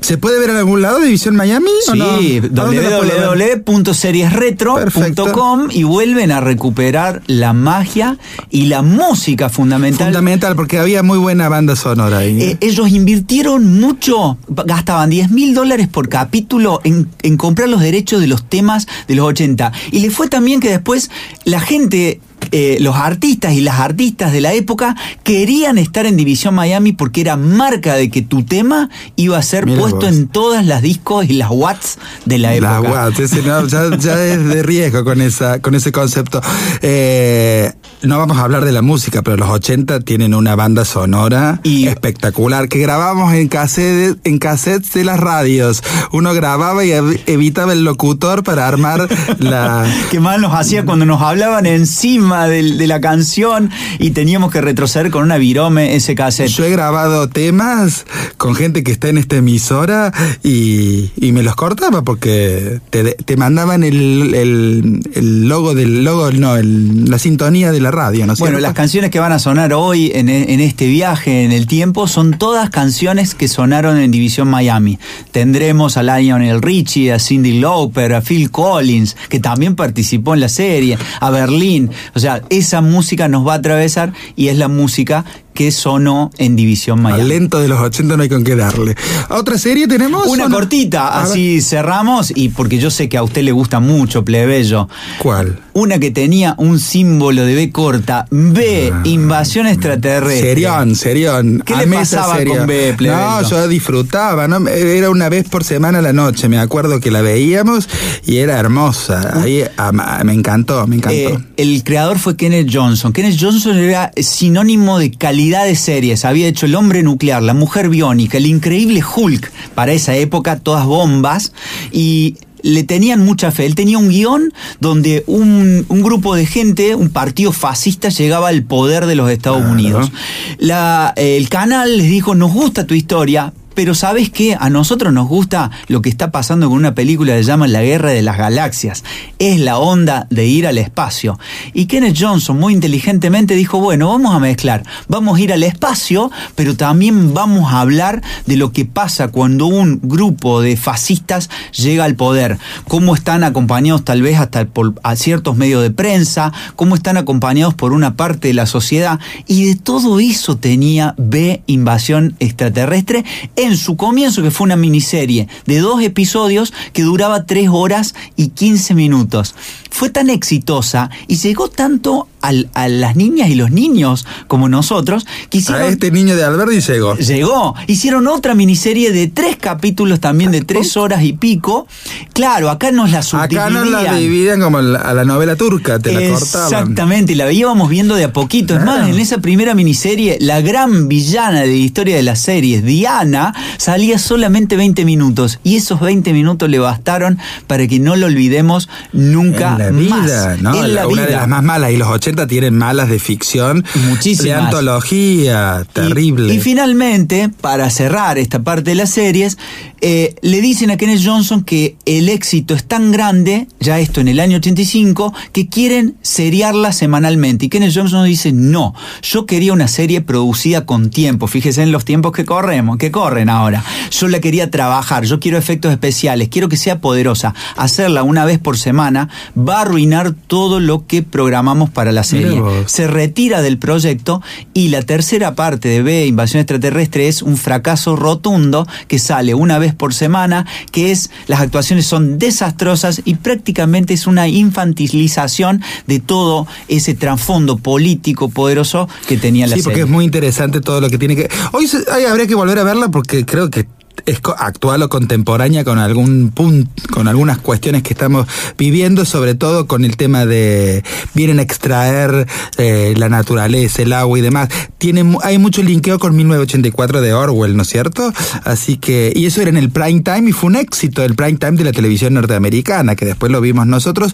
¿Se 0.01 0.17
puede 0.17 0.39
ver 0.39 0.49
en 0.51 0.55
algún 0.57 0.81
lado 0.81 0.99
División 0.99 1.35
Miami? 1.35 1.69
no? 1.95 2.19
Sí, 2.19 2.37
¿A 2.43 2.47
dónde 2.49 2.81
la 2.81 2.99
puedo 2.99 3.35
ver? 3.35 3.63
www.seriesretro.com 3.65 5.67
y 5.71 5.83
vuelven 5.83 6.31
a 6.31 6.41
recuperar 6.41 7.21
la 7.27 7.53
magia 7.53 8.17
y 8.49 8.65
la 8.65 8.81
música 8.81 9.49
fundamental. 9.49 10.07
Fundamental, 10.07 10.55
porque 10.55 10.79
había 10.79 11.03
muy 11.03 11.17
buena 11.17 11.49
banda 11.49 11.75
sonora 11.75 12.19
ahí. 12.19 12.41
Eh, 12.41 12.57
ellos 12.61 12.89
invirtieron 12.89 13.79
mucho, 13.79 14.37
gastaban 14.47 15.09
10 15.09 15.31
mil 15.31 15.53
dólares 15.53 15.87
por 15.87 16.09
capítulo 16.09 16.81
en, 16.83 17.09
en 17.21 17.37
comprar 17.37 17.69
los 17.69 17.81
derechos 17.81 18.21
de 18.21 18.27
los 18.27 18.43
temas 18.47 18.87
de 19.07 19.15
los 19.15 19.25
80. 19.27 19.71
Y 19.91 19.99
le 19.99 20.09
fue 20.09 20.27
también 20.27 20.59
que 20.59 20.69
después 20.69 21.09
la 21.43 21.59
gente, 21.59 22.21
eh, 22.51 22.77
los 22.79 22.95
artistas 22.95 23.53
y 23.53 23.61
las 23.61 23.79
artistas 23.79 24.31
de 24.31 24.41
la 24.41 24.53
época 24.53 24.95
querían 25.23 25.77
estar 25.77 26.05
en 26.05 26.17
División 26.17 26.55
Miami 26.55 26.93
porque 26.93 27.21
era 27.21 27.37
marca 27.37 27.95
de 27.95 28.09
que 28.09 28.21
tu 28.21 28.43
tema 28.43 28.89
iba 29.15 29.37
a 29.37 29.41
ser 29.43 29.65
Mira 29.65 29.79
puesto 29.79 29.97
vos. 30.07 30.07
en 30.09 30.27
todas 30.27 30.65
las 30.65 30.81
discos 30.81 31.25
y 31.29 31.33
las 31.33 31.49
watts 31.51 31.97
de 32.25 32.37
la 32.37 32.53
época. 32.55 32.79
La 32.81 32.81
Watts, 32.81 33.19
ese 33.19 33.41
no, 33.43 33.65
ya, 33.67 33.95
ya 33.97 34.25
es 34.33 34.43
de 34.45 34.63
riesgo 34.63 35.03
con 35.03 35.21
esa 35.21 35.59
con 35.61 35.75
ese 35.75 35.91
concepto. 35.91 36.41
Eh, 36.81 37.71
no 38.01 38.17
vamos 38.17 38.37
a 38.37 38.43
hablar 38.43 38.63
de 38.65 38.71
la 38.71 38.81
música, 38.81 39.21
pero 39.21 39.35
los 39.37 39.49
80 39.49 39.99
tienen 40.01 40.33
una 40.33 40.55
banda 40.55 40.85
sonora 40.85 41.59
Y- 41.63 41.87
espectacular 41.87 42.69
que 42.69 42.79
grabamos 42.79 43.33
en 43.33 43.47
cassettes, 43.49 44.17
en 44.23 44.39
cassettes 44.39 44.93
de 44.93 45.03
las 45.03 45.19
radios. 45.19 45.83
Uno 46.11 46.33
grababa 46.33 46.83
y 46.85 46.89
ev- 46.89 47.19
evitaba 47.25 47.73
el 47.73 47.83
locutor 47.83 48.43
para 48.43 48.67
armar 48.67 49.07
la... 49.39 49.85
Qué 50.11 50.19
mal 50.19 50.39
nos 50.41 50.53
hacía 50.53 50.85
cuando 50.85 51.05
nos 51.05 51.21
hablaban 51.21 51.65
encima 51.65 52.38
tema 52.47 52.77
de, 52.77 52.87
la 52.87 53.01
canción 53.01 53.69
y 53.99 54.11
teníamos 54.11 54.51
que 54.51 54.61
retroceder 54.61 55.11
con 55.11 55.23
una 55.23 55.37
virome 55.37 55.95
ese 55.95 56.15
cassette. 56.15 56.49
Yo 56.49 56.65
he 56.65 56.69
grabado 56.69 57.27
temas 57.29 58.05
con 58.37 58.55
gente 58.55 58.83
que 58.83 58.91
está 58.91 59.09
en 59.09 59.17
esta 59.17 59.35
emisora 59.37 60.11
y, 60.43 61.11
y 61.17 61.31
me 61.31 61.43
los 61.43 61.55
cortaba 61.55 62.01
porque 62.03 62.79
te, 62.89 63.03
te 63.15 63.37
mandaban 63.37 63.83
el, 63.83 64.33
el, 64.33 65.01
el 65.13 65.47
logo 65.49 65.73
del 65.75 66.03
logo, 66.03 66.31
no, 66.31 66.55
el- 66.55 67.09
la 67.09 67.19
sintonía 67.19 67.71
de 67.71 67.79
la 67.81 67.91
radio, 67.91 68.25
¿no 68.25 68.33
es 68.33 68.39
Bueno, 68.39 68.59
las 68.59 68.73
canciones 68.73 69.09
que 69.11 69.19
van 69.19 69.31
a 69.31 69.39
sonar 69.39 69.73
hoy 69.73 70.11
en, 70.13 70.29
e- 70.29 70.53
en 70.53 70.59
este 70.59 70.87
viaje 70.87 71.43
en 71.43 71.51
el 71.51 71.67
tiempo 71.67 72.07
son 72.07 72.37
todas 72.37 72.69
canciones 72.69 73.35
que 73.35 73.47
sonaron 73.47 73.97
en 73.97 74.11
División 74.11 74.47
Miami. 74.47 74.99
Tendremos 75.31 75.97
a 75.97 76.03
Lionel 76.03 76.61
Richie, 76.61 77.11
a 77.11 77.19
Cindy 77.19 77.59
Lauper, 77.59 78.13
a 78.13 78.21
Phil 78.21 78.51
Collins, 78.51 79.15
que 79.29 79.39
también 79.39 79.75
participó 79.75 80.33
en 80.33 80.39
la 80.41 80.49
serie, 80.49 80.97
a 81.19 81.29
Berlín. 81.29 81.89
O 82.15 82.19
sea, 82.19 82.28
esa 82.49 82.81
música 82.81 83.27
nos 83.27 83.47
va 83.47 83.53
a 83.53 83.57
atravesar 83.57 84.13
y 84.35 84.47
es 84.47 84.57
la 84.57 84.67
música 84.67 85.25
que 85.59 85.73
sonó 85.73 86.31
en 86.37 86.55
División 86.55 86.99
Al 86.99 87.03
Miami. 87.03 87.27
lento 87.27 87.59
de 87.59 87.67
los 87.67 87.81
80 87.81 88.15
no 88.15 88.23
hay 88.23 88.29
con 88.29 88.45
qué 88.45 88.55
darle. 88.55 88.95
¿Otra 89.27 89.57
serie 89.57 89.89
tenemos? 89.89 90.25
Una 90.27 90.49
cortita, 90.49 91.21
así 91.21 91.59
cerramos, 91.59 92.31
y 92.33 92.47
porque 92.47 92.77
yo 92.77 92.89
sé 92.89 93.09
que 93.09 93.17
a 93.17 93.23
usted 93.23 93.41
le 93.43 93.51
gusta 93.51 93.81
mucho, 93.81 94.23
plebeyo. 94.23 94.87
¿Cuál? 95.17 95.59
Una 95.73 95.99
que 95.99 96.11
tenía 96.11 96.55
un 96.59 96.79
símbolo 96.79 97.43
de 97.45 97.55
B 97.55 97.71
corta, 97.71 98.25
B, 98.31 98.93
invasión 99.03 99.67
extraterrestre. 99.67 100.47
Serión, 100.49 100.95
serión. 100.95 101.61
¿Qué 101.65 101.75
le 101.75 101.87
pasaba 101.87 102.37
serie. 102.37 102.55
con 102.57 102.65
B, 102.65 102.93
plebeyo? 102.97 103.19
No, 103.19 103.49
yo 103.49 103.67
disfrutaba, 103.67 104.47
¿no? 104.47 104.65
Era 104.69 105.09
una 105.09 105.27
vez 105.27 105.43
por 105.49 105.65
semana 105.65 105.99
a 105.99 106.01
la 106.01 106.13
noche, 106.13 106.47
me 106.47 106.57
acuerdo 106.57 107.01
que 107.01 107.11
la 107.11 107.21
veíamos 107.21 107.89
y 108.25 108.37
era 108.37 108.57
hermosa. 108.57 109.41
Ahí 109.41 109.63
ama- 109.75 110.21
me 110.23 110.31
encantó, 110.33 110.87
me 110.87 110.95
encantó. 110.95 111.17
Eh, 111.17 111.39
el 111.57 111.83
creador 111.83 112.17
fue 112.17 112.37
Kenneth 112.37 112.69
Johnson. 112.73 113.11
Kenneth 113.11 113.35
Johnson 113.37 113.77
era 113.77 114.13
sinónimo 114.15 114.99
de 114.99 115.11
calidad 115.11 115.48
de 115.57 115.75
series. 115.75 116.23
Había 116.25 116.47
hecho 116.47 116.65
El 116.67 116.75
hombre 116.75 117.01
nuclear, 117.03 117.41
La 117.41 117.53
mujer 117.53 117.89
biónica, 117.89 118.37
El 118.37 118.45
increíble 118.45 119.01
Hulk, 119.03 119.51
para 119.75 119.91
esa 119.93 120.15
época 120.15 120.59
todas 120.59 120.85
bombas, 120.85 121.51
y 121.91 122.35
le 122.61 122.83
tenían 122.83 123.23
mucha 123.23 123.51
fe. 123.51 123.65
Él 123.65 123.73
tenía 123.75 123.97
un 123.97 124.09
guion 124.09 124.53
donde 124.79 125.23
un, 125.27 125.85
un 125.87 126.01
grupo 126.03 126.35
de 126.35 126.45
gente, 126.45 126.93
un 126.93 127.09
partido 127.09 127.51
fascista, 127.53 128.09
llegaba 128.09 128.49
al 128.49 128.63
poder 128.63 129.05
de 129.05 129.15
los 129.15 129.31
Estados 129.31 129.59
Claro. 129.59 129.73
Unidos. 129.73 130.11
La- 130.57 131.13
el 131.15 131.47
canal 131.49 131.97
les 131.97 132.09
dijo, 132.09 132.35
nos 132.35 132.51
gusta 132.53 132.85
tu 132.85 132.93
historia, 132.93 133.53
pero 133.73 133.95
¿sabes 133.95 134.29
qué? 134.29 134.57
A 134.59 134.69
nosotros 134.69 135.13
nos 135.13 135.27
gusta 135.27 135.71
lo 135.87 136.01
que 136.01 136.09
está 136.09 136.31
pasando 136.31 136.67
con 136.67 136.77
una 136.77 136.95
película 136.95 137.33
que 137.33 137.43
se 137.43 137.47
llama 137.47 137.67
La 137.67 137.81
Guerra 137.81 138.11
de 138.11 138.21
las 138.21 138.37
Galaxias. 138.37 139.03
Es 139.39 139.59
la 139.59 139.77
onda 139.77 140.27
de 140.29 140.45
ir 140.45 140.67
al 140.67 140.77
espacio. 140.77 141.39
Y 141.73 141.85
Kenneth 141.85 142.17
Johnson 142.19 142.59
muy 142.59 142.73
inteligentemente 142.73 143.55
dijo, 143.55 143.79
bueno, 143.79 144.09
vamos 144.09 144.33
a 144.33 144.39
mezclar. 144.39 144.83
Vamos 145.07 145.37
a 145.37 145.41
ir 145.41 145.53
al 145.53 145.63
espacio, 145.63 146.31
pero 146.55 146.75
también 146.75 147.33
vamos 147.33 147.71
a 147.71 147.81
hablar 147.81 148.21
de 148.45 148.57
lo 148.57 148.71
que 148.71 148.85
pasa 148.85 149.29
cuando 149.29 149.67
un 149.67 149.99
grupo 150.03 150.61
de 150.61 150.75
fascistas 150.75 151.49
llega 151.71 152.03
al 152.03 152.15
poder. 152.15 152.57
Cómo 152.87 153.15
están 153.15 153.43
acompañados 153.43 154.03
tal 154.03 154.21
vez 154.21 154.39
hasta 154.39 154.65
por 154.65 154.95
ciertos 155.15 155.57
medios 155.57 155.81
de 155.81 155.91
prensa, 155.91 156.51
cómo 156.75 156.95
están 156.95 157.17
acompañados 157.17 157.73
por 157.73 157.93
una 157.93 158.15
parte 158.15 158.49
de 158.49 158.53
la 158.53 158.65
sociedad. 158.65 159.19
Y 159.47 159.65
de 159.65 159.75
todo 159.75 160.19
eso 160.19 160.57
tenía 160.57 161.15
B, 161.17 161.61
Invasión 161.65 162.35
Extraterrestre, 162.39 163.25
en 163.59 163.75
su 163.75 163.97
comienzo, 163.97 164.41
que 164.41 164.51
fue 164.51 164.65
una 164.65 164.77
miniserie 164.77 165.47
de 165.65 165.79
dos 165.79 166.01
episodios 166.01 166.73
que 166.93 167.03
duraba 167.03 167.45
tres 167.45 167.67
horas 167.69 168.15
y 168.37 168.49
15 168.49 168.93
minutos. 168.93 169.53
Fue 169.89 170.09
tan 170.09 170.29
exitosa 170.29 171.09
y 171.27 171.35
llegó 171.37 171.69
tanto 171.69 172.27
al- 172.41 172.69
a 172.73 172.87
las 172.87 173.15
niñas 173.15 173.49
y 173.49 173.55
los 173.55 173.71
niños 173.71 174.25
como 174.47 174.69
nosotros 174.69 175.25
que 175.49 175.61
a 175.73 175.87
este 175.87 176.09
niño 176.11 176.35
de 176.35 176.43
Alberti 176.43 176.79
llegó. 176.79 177.15
Llegó. 177.17 177.75
Hicieron 177.87 178.27
otra 178.27 178.55
miniserie 178.55 179.11
de 179.11 179.27
tres 179.27 179.57
capítulos 179.57 180.19
también 180.19 180.51
de 180.51 180.61
tres 180.61 180.95
horas 180.97 181.23
y 181.23 181.33
pico. 181.33 181.87
Claro, 182.33 182.69
acá 182.69 182.91
nos 182.91 183.11
la 183.11 183.23
subdividían. 183.23 183.61
Acá 183.61 183.69
no 183.69 183.85
la 183.85 184.13
dividían 184.15 184.61
como 184.61 184.77
a 184.77 184.81
la 185.13 185.25
novela 185.25 185.55
turca, 185.55 185.99
te 185.99 186.13
la 186.13 186.19
cortaban. 186.31 186.67
Exactamente, 186.67 187.33
y 187.33 187.35
la 187.35 187.51
íbamos 187.51 187.89
viendo 187.89 188.15
de 188.15 188.23
a 188.25 188.33
poquito. 188.33 188.75
Es 188.77 188.85
más, 188.85 189.07
en 189.09 189.19
esa 189.19 189.39
primera 189.39 189.73
miniserie, 189.75 190.37
la 190.39 190.61
gran 190.61 191.07
villana 191.09 191.61
de 191.61 191.67
la 191.67 191.73
historia 191.73 192.15
de 192.15 192.23
las 192.23 192.39
series, 192.39 192.83
Diana, 192.83 193.53
salía 193.77 194.17
solamente 194.17 194.77
20 194.77 195.03
minutos. 195.03 195.59
Y 195.63 195.75
esos 195.75 195.99
20 195.99 196.31
minutos 196.33 196.69
le 196.69 196.79
bastaron 196.79 197.37
para 197.67 197.87
que 197.87 197.99
no 197.99 198.15
lo 198.15 198.27
olvidemos 198.27 198.87
nunca 199.13 199.77
la 199.79 199.91
más. 199.91 200.25
vida, 200.25 200.57
¿no? 200.61 200.83
En 200.83 200.95
la 200.95 201.07
una 201.07 201.25
de 201.25 201.31
las 201.31 201.47
más 201.47 201.63
malas. 201.63 201.91
Y 201.91 201.97
los 201.97 202.07
80 202.07 202.47
tienen 202.47 202.77
malas 202.77 203.09
de 203.09 203.19
ficción. 203.19 203.83
Muchísimas. 204.09 204.43
De 204.43 204.53
antología, 204.53 205.85
terrible. 205.91 206.53
Y, 206.53 206.57
y 206.57 206.59
finalmente, 206.59 207.49
para 207.49 207.89
cerrar 207.89 208.37
esta 208.37 208.61
parte 208.61 208.91
de 208.91 208.95
las 208.95 209.09
series, 209.09 209.57
eh, 210.01 210.35
le 210.41 210.61
dicen 210.61 210.91
a 210.91 210.97
Kenneth 210.97 211.21
Johnson 211.23 211.63
que 211.63 211.97
el 212.05 212.29
éxito 212.29 212.73
es 212.73 212.85
tan 212.85 213.11
grande, 213.11 213.67
ya 213.79 213.99
esto 213.99 214.21
en 214.21 214.29
el 214.29 214.39
año 214.39 214.57
85, 214.57 215.33
que 215.51 215.67
quieren 215.67 216.15
seriarla 216.21 216.93
semanalmente. 216.93 217.65
Y 217.65 217.69
Kenneth 217.69 217.93
Johnson 217.95 218.25
dice, 218.25 218.51
no, 218.51 218.93
yo 219.21 219.45
quería 219.45 219.73
una 219.73 219.87
serie 219.87 220.21
producida 220.21 220.85
con 220.85 221.09
tiempo. 221.09 221.47
Fíjese 221.47 221.83
en 221.83 221.91
los 221.91 222.05
tiempos 222.05 222.31
que 222.31 222.45
corremos, 222.45 222.97
que 222.97 223.11
corren 223.11 223.49
ahora. 223.49 223.83
Yo 224.11 224.27
la 224.27 224.39
quería 224.39 224.71
trabajar, 224.71 225.25
yo 225.25 225.39
quiero 225.39 225.57
efectos 225.57 225.91
especiales, 225.91 226.49
quiero 226.49 226.69
que 226.69 226.77
sea 226.77 226.99
poderosa. 226.99 227.53
Hacerla 227.75 228.23
una 228.23 228.45
vez 228.45 228.59
por 228.59 228.77
semana 228.77 229.29
va 229.69 229.77
a 229.77 229.81
arruinar 229.81 230.33
todo 230.47 230.79
lo 230.79 231.05
que 231.07 231.23
programamos 231.23 231.89
para 231.89 232.11
la 232.11 232.23
serie. 232.23 232.61
Se 232.87 233.07
retira 233.07 233.61
del 233.61 233.77
proyecto 233.77 234.41
y 234.73 234.89
la 234.89 235.01
tercera 235.03 235.55
parte 235.55 235.87
de 235.89 236.01
B, 236.01 236.25
Invasión 236.25 236.59
Extraterrestre, 236.61 237.27
es 237.27 237.41
un 237.41 237.55
fracaso 237.57 238.15
rotundo 238.15 238.87
que 239.07 239.19
sale 239.19 239.53
una 239.53 239.77
vez 239.79 239.93
por 239.93 240.13
semana, 240.13 240.65
que 240.91 241.11
es, 241.11 241.29
las 241.47 241.61
actuaciones 241.61 242.05
son 242.05 242.37
desastrosas 242.39 243.21
y 243.25 243.35
prácticamente 243.35 244.13
es 244.13 244.27
una 244.27 244.47
infantilización 244.47 245.81
de 246.07 246.19
todo 246.19 246.67
ese 246.87 247.13
trasfondo 247.13 247.77
político 247.77 248.49
poderoso 248.49 249.07
que 249.27 249.37
tenía 249.37 249.67
la 249.67 249.75
Sí, 249.75 249.81
porque 249.83 249.97
serie. 249.99 250.03
es 250.05 250.09
muy 250.09 250.25
interesante 250.25 250.81
todo 250.81 250.99
lo 251.01 251.09
que 251.09 251.17
tiene 251.17 251.35
que. 251.35 251.49
Hoy 251.71 251.87
se- 251.87 252.03
ay, 252.11 252.25
habría 252.25 252.47
que 252.47 252.55
volver 252.55 252.79
a 252.79 252.83
verla 252.83 253.09
porque 253.09 253.45
creo 253.45 253.69
que 253.69 253.87
es 254.25 254.39
actual 254.57 255.03
o 255.03 255.09
contemporánea 255.09 255.83
con 255.83 255.99
algún 255.99 256.51
punto, 256.51 256.89
con 257.11 257.27
algunas 257.27 257.59
cuestiones 257.59 258.03
que 258.03 258.13
estamos 258.13 258.47
viviendo, 258.77 259.25
sobre 259.25 259.55
todo 259.55 259.87
con 259.87 260.05
el 260.05 260.17
tema 260.17 260.45
de 260.45 261.03
vienen 261.33 261.59
a 261.59 261.61
extraer 261.61 262.47
eh, 262.77 263.13
la 263.17 263.29
naturaleza, 263.29 264.01
el 264.01 264.13
agua 264.13 264.39
y 264.39 264.41
demás. 264.41 264.69
Tiene, 264.97 265.37
hay 265.43 265.57
mucho 265.57 265.81
linkeo 265.81 266.19
con 266.19 266.35
1984 266.35 267.21
de 267.21 267.33
Orwell, 267.33 267.75
¿no 267.75 267.83
es 267.83 267.89
cierto? 267.89 268.33
Así 268.63 268.97
que, 268.97 269.31
y 269.35 269.45
eso 269.45 269.61
era 269.61 269.69
en 269.69 269.77
el 269.77 269.89
prime 269.89 270.21
time 270.21 270.49
y 270.49 270.53
fue 270.53 270.67
un 270.67 270.75
éxito 270.75 271.23
el 271.23 271.35
prime 271.35 271.57
time 271.57 271.73
de 271.73 271.83
la 271.83 271.91
televisión 271.91 272.33
norteamericana, 272.33 273.15
que 273.15 273.25
después 273.25 273.51
lo 273.51 273.61
vimos 273.61 273.87
nosotros. 273.87 274.33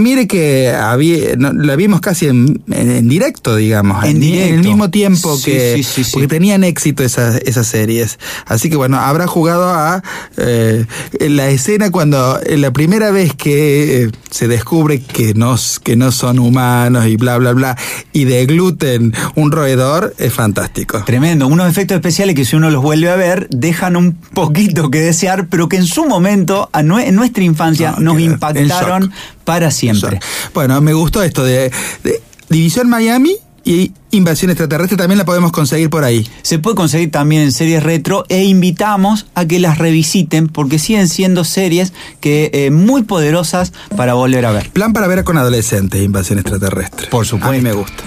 Mire 0.00 0.26
que 0.26 0.70
había, 0.70 1.36
no, 1.36 1.52
la 1.52 1.76
vimos 1.76 2.00
casi 2.00 2.26
en, 2.26 2.62
en- 2.70 2.90
en 2.90 3.08
directo, 3.08 3.56
digamos, 3.56 4.02
En 4.04 4.10
en, 4.12 4.20
directo. 4.20 4.54
el 4.54 4.60
mismo 4.62 4.90
tiempo 4.90 5.36
Sí, 5.36 5.44
que 5.50 5.74
sí, 5.76 5.82
sí, 5.84 6.04
sí. 6.04 6.10
porque 6.12 6.28
tenían 6.28 6.64
éxito 6.64 7.04
esas, 7.04 7.36
esas 7.44 7.66
series. 7.66 8.18
Así 8.46 8.70
que 8.70 8.76
bueno, 8.76 8.98
habrá 8.98 9.26
jugado 9.26 9.68
a 9.70 10.02
eh, 10.36 10.86
la 11.20 11.48
escena 11.50 11.90
cuando 11.90 12.40
en 12.44 12.60
la 12.62 12.72
primera 12.72 13.10
vez 13.10 13.34
que 13.34 14.04
eh, 14.04 14.10
se 14.30 14.48
descubre 14.48 15.00
que 15.00 15.34
no, 15.34 15.56
que 15.82 15.96
no 15.96 16.12
son 16.12 16.38
humanos 16.38 17.06
y 17.06 17.16
bla 17.16 17.36
bla 17.38 17.52
bla 17.52 17.76
y 18.12 18.24
de 18.24 18.46
gluten 18.46 19.12
un 19.34 19.52
roedor 19.52 20.14
es 20.18 20.32
fantástico. 20.32 21.02
Tremendo, 21.04 21.46
unos 21.46 21.68
efectos 21.68 21.96
especiales 21.96 22.34
que 22.34 22.44
si 22.44 22.56
uno 22.56 22.70
los 22.70 22.82
vuelve 22.82 23.10
a 23.10 23.16
ver 23.16 23.48
dejan 23.50 23.96
un 23.96 24.14
poquito 24.14 24.90
que 24.90 25.00
desear, 25.00 25.46
pero 25.48 25.68
que 25.68 25.76
en 25.76 25.86
su 25.86 26.06
momento, 26.06 26.70
a 26.72 26.82
nue- 26.82 27.04
en 27.06 27.14
nuestra 27.14 27.44
infancia, 27.44 27.92
No, 27.98 28.14
nos 28.14 28.20
impactaron. 28.20 29.12
Para 29.50 29.72
siempre. 29.72 30.20
Bueno, 30.54 30.80
me 30.80 30.92
gustó 30.92 31.24
esto 31.24 31.42
de, 31.42 31.72
de 32.04 32.22
División 32.48 32.88
Miami 32.88 33.34
y 33.64 33.90
Invasión 34.12 34.52
Extraterrestre 34.52 34.96
también 34.96 35.18
la 35.18 35.24
podemos 35.24 35.50
conseguir 35.50 35.90
por 35.90 36.04
ahí. 36.04 36.24
Se 36.42 36.60
puede 36.60 36.76
conseguir 36.76 37.10
también 37.10 37.42
en 37.42 37.50
series 37.50 37.82
retro 37.82 38.24
e 38.28 38.44
invitamos 38.44 39.26
a 39.34 39.46
que 39.46 39.58
las 39.58 39.78
revisiten 39.78 40.46
porque 40.46 40.78
siguen 40.78 41.08
siendo 41.08 41.42
series 41.42 41.92
que 42.20 42.52
eh, 42.54 42.70
muy 42.70 43.02
poderosas 43.02 43.72
para 43.96 44.14
volver 44.14 44.46
a 44.46 44.52
ver. 44.52 44.70
Plan 44.70 44.92
para 44.92 45.08
ver 45.08 45.24
con 45.24 45.36
adolescentes, 45.36 46.00
Invasión 46.00 46.38
Extraterrestre. 46.38 47.08
Por 47.08 47.26
supuesto. 47.26 47.48
A 47.48 47.52
mí 47.52 47.60
me 47.60 47.72
gusta. 47.72 48.04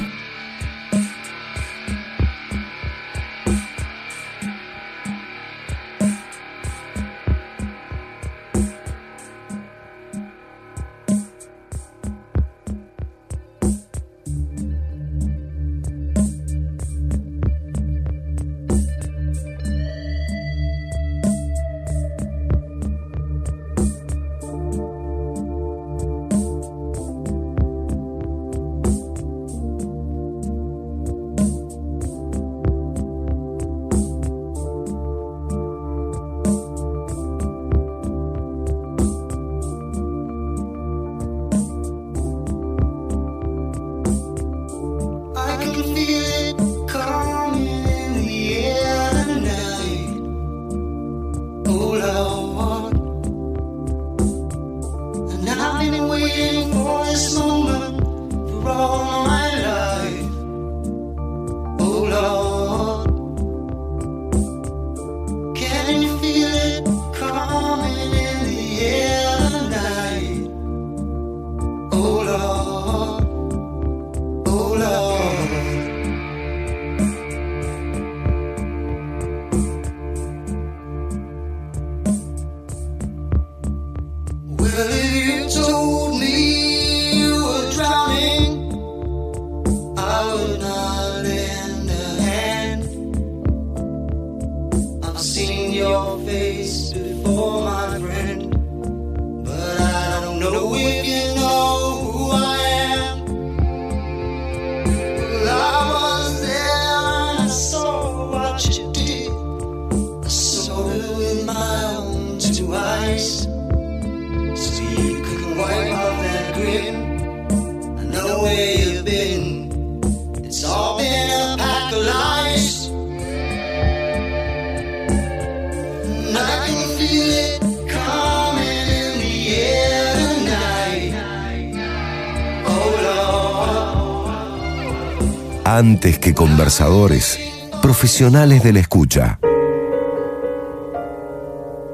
Que 136.04 136.34
conversadores, 136.34 137.40
profesionales 137.82 138.62
de 138.62 138.74
la 138.74 138.82
escucha. 138.82 139.40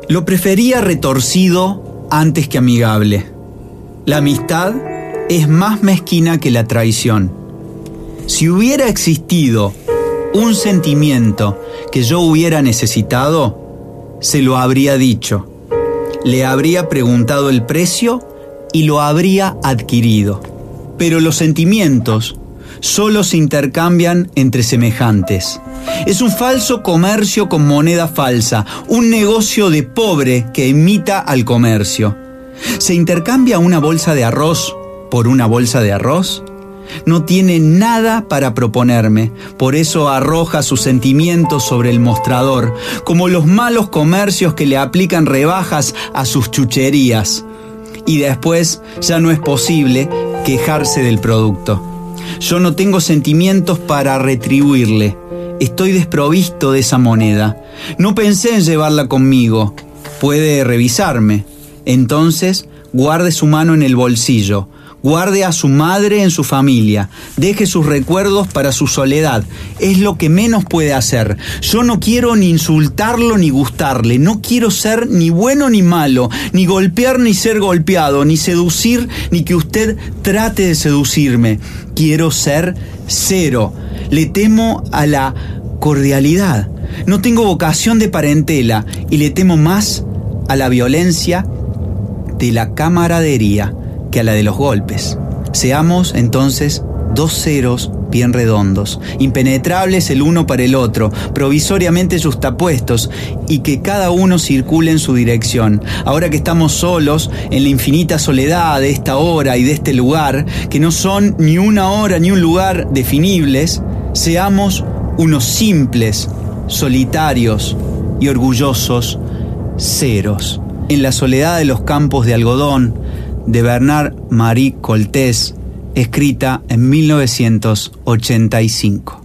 Lo 0.07 0.25
prefería 0.25 0.81
retorcido 0.81 2.07
antes 2.09 2.47
que 2.47 2.57
amigable. 2.57 3.27
La 4.07 4.17
amistad 4.17 4.73
es 5.29 5.47
más 5.47 5.83
mezquina 5.83 6.39
que 6.39 6.49
la 6.49 6.67
traición. 6.67 7.31
Si 8.25 8.49
hubiera 8.49 8.87
existido 8.87 9.73
un 10.33 10.55
sentimiento 10.55 11.61
que 11.91 12.01
yo 12.01 12.19
hubiera 12.19 12.63
necesitado, 12.63 14.17
se 14.21 14.41
lo 14.41 14.57
habría 14.57 14.97
dicho. 14.97 15.47
Le 16.25 16.45
habría 16.45 16.89
preguntado 16.89 17.51
el 17.51 17.63
precio 17.63 18.27
y 18.73 18.83
lo 18.83 19.01
habría 19.01 19.55
adquirido. 19.61 20.41
Pero 20.97 21.19
los 21.19 21.35
sentimientos 21.35 22.38
solo 22.79 23.23
se 23.23 23.37
intercambian 23.37 24.31
entre 24.35 24.63
semejantes. 24.63 25.59
Es 26.05 26.21
un 26.21 26.31
falso 26.31 26.83
comercio 26.83 27.49
con 27.49 27.67
moneda 27.67 28.07
falsa, 28.07 28.65
un 28.87 29.09
negocio 29.09 29.69
de 29.69 29.83
pobre 29.83 30.47
que 30.53 30.67
imita 30.67 31.19
al 31.19 31.45
comercio. 31.45 32.17
¿Se 32.77 32.93
intercambia 32.93 33.59
una 33.59 33.79
bolsa 33.79 34.13
de 34.13 34.23
arroz 34.23 34.75
por 35.09 35.27
una 35.27 35.45
bolsa 35.45 35.81
de 35.81 35.91
arroz? 35.91 36.43
No 37.05 37.23
tiene 37.23 37.59
nada 37.59 38.27
para 38.27 38.53
proponerme, 38.53 39.31
por 39.57 39.75
eso 39.75 40.09
arroja 40.09 40.63
sus 40.63 40.81
sentimientos 40.81 41.63
sobre 41.63 41.91
el 41.91 41.99
mostrador, 41.99 42.73
como 43.03 43.27
los 43.27 43.45
malos 43.45 43.89
comercios 43.89 44.55
que 44.55 44.65
le 44.65 44.77
aplican 44.77 45.25
rebajas 45.25 45.93
a 46.13 46.25
sus 46.25 46.49
chucherías. 46.49 47.45
Y 48.05 48.17
después 48.17 48.81
ya 49.01 49.19
no 49.19 49.29
es 49.29 49.39
posible 49.39 50.09
quejarse 50.45 51.03
del 51.03 51.19
producto. 51.19 51.98
Yo 52.39 52.59
no 52.59 52.75
tengo 52.75 53.01
sentimientos 53.01 53.79
para 53.79 54.19
retribuirle. 54.19 55.17
Estoy 55.59 55.91
desprovisto 55.91 56.71
de 56.71 56.79
esa 56.79 56.97
moneda. 56.97 57.61
No 57.97 58.15
pensé 58.15 58.55
en 58.55 58.61
llevarla 58.61 59.07
conmigo. 59.07 59.75
Puede 60.21 60.63
revisarme. 60.63 61.45
Entonces, 61.85 62.67
guarde 62.93 63.31
su 63.31 63.45
mano 63.45 63.73
en 63.73 63.83
el 63.83 63.95
bolsillo. 63.95 64.67
Guarde 65.01 65.45
a 65.45 65.53
su 65.53 65.69
madre 65.69 66.23
en 66.23 66.29
su 66.29 66.43
familia. 66.43 67.09
Deje 67.37 67.65
sus 67.65 67.85
recuerdos 67.85 68.47
para 68.49 68.73
su 68.73 68.85
soledad. 68.87 69.45
Es 69.79 69.99
lo 69.99 70.17
que 70.17 70.27
menos 70.27 70.65
puede 70.65 70.93
hacer. 70.93 71.37
Yo 71.61 71.83
no 71.83 72.01
quiero 72.01 72.35
ni 72.35 72.49
insultarlo 72.49 73.37
ni 73.37 73.49
gustarle. 73.49 74.19
No 74.19 74.41
quiero 74.41 74.71
ser 74.71 75.07
ni 75.07 75.29
bueno 75.29 75.69
ni 75.69 75.83
malo. 75.83 76.29
Ni 76.51 76.65
golpear 76.65 77.19
ni 77.19 77.33
ser 77.33 77.59
golpeado. 77.61 78.25
Ni 78.25 78.35
seducir 78.35 79.07
ni 79.31 79.43
que 79.43 79.55
usted 79.55 79.95
trate 80.21 80.67
de 80.67 80.75
seducirme. 80.75 81.59
Quiero 81.95 82.29
ser 82.29 82.75
cero. 83.07 83.73
Le 84.09 84.25
temo 84.25 84.83
a 84.91 85.05
la 85.05 85.33
cordialidad. 85.79 86.67
No 87.05 87.21
tengo 87.21 87.45
vocación 87.45 87.99
de 87.99 88.09
parentela 88.09 88.85
y 89.09 89.15
le 89.15 89.29
temo 89.29 89.55
más 89.55 90.03
a 90.49 90.57
la 90.57 90.67
violencia 90.67 91.45
de 92.37 92.51
la 92.51 92.73
camaradería 92.73 93.73
que 94.11 94.19
a 94.19 94.23
la 94.23 94.33
de 94.33 94.43
los 94.43 94.57
golpes. 94.57 95.17
Seamos 95.51 96.13
entonces 96.15 96.83
dos 97.15 97.33
ceros 97.33 97.91
bien 98.09 98.33
redondos, 98.33 98.99
impenetrables 99.19 100.09
el 100.09 100.21
uno 100.21 100.45
para 100.47 100.63
el 100.63 100.75
otro, 100.75 101.11
provisoriamente 101.33 102.21
justapuestos, 102.21 103.09
y 103.47 103.59
que 103.59 103.81
cada 103.81 104.11
uno 104.11 104.39
circule 104.39 104.91
en 104.91 104.99
su 104.99 105.13
dirección. 105.13 105.83
Ahora 106.05 106.29
que 106.29 106.37
estamos 106.37 106.73
solos, 106.73 107.29
en 107.51 107.63
la 107.63 107.69
infinita 107.69 108.19
soledad 108.19 108.79
de 108.79 108.89
esta 108.89 109.17
hora 109.17 109.57
y 109.57 109.63
de 109.63 109.73
este 109.73 109.93
lugar, 109.93 110.45
que 110.69 110.79
no 110.79 110.91
son 110.91 111.35
ni 111.39 111.57
una 111.57 111.89
hora 111.89 112.19
ni 112.19 112.31
un 112.31 112.41
lugar 112.41 112.89
definibles, 112.91 113.81
seamos 114.13 114.83
unos 115.17 115.45
simples, 115.45 116.29
solitarios 116.67 117.75
y 118.19 118.27
orgullosos 118.27 119.19
ceros. 119.77 120.61
En 120.89 121.03
la 121.03 121.11
soledad 121.11 121.57
de 121.57 121.65
los 121.65 121.81
campos 121.81 122.25
de 122.25 122.33
algodón, 122.33 122.95
de 123.49 123.61
Bernard 123.63 124.13
Marie 124.29 124.75
Coltés, 124.79 125.55
escrita 125.95 126.61
en 126.69 126.87
1985. 126.89 129.18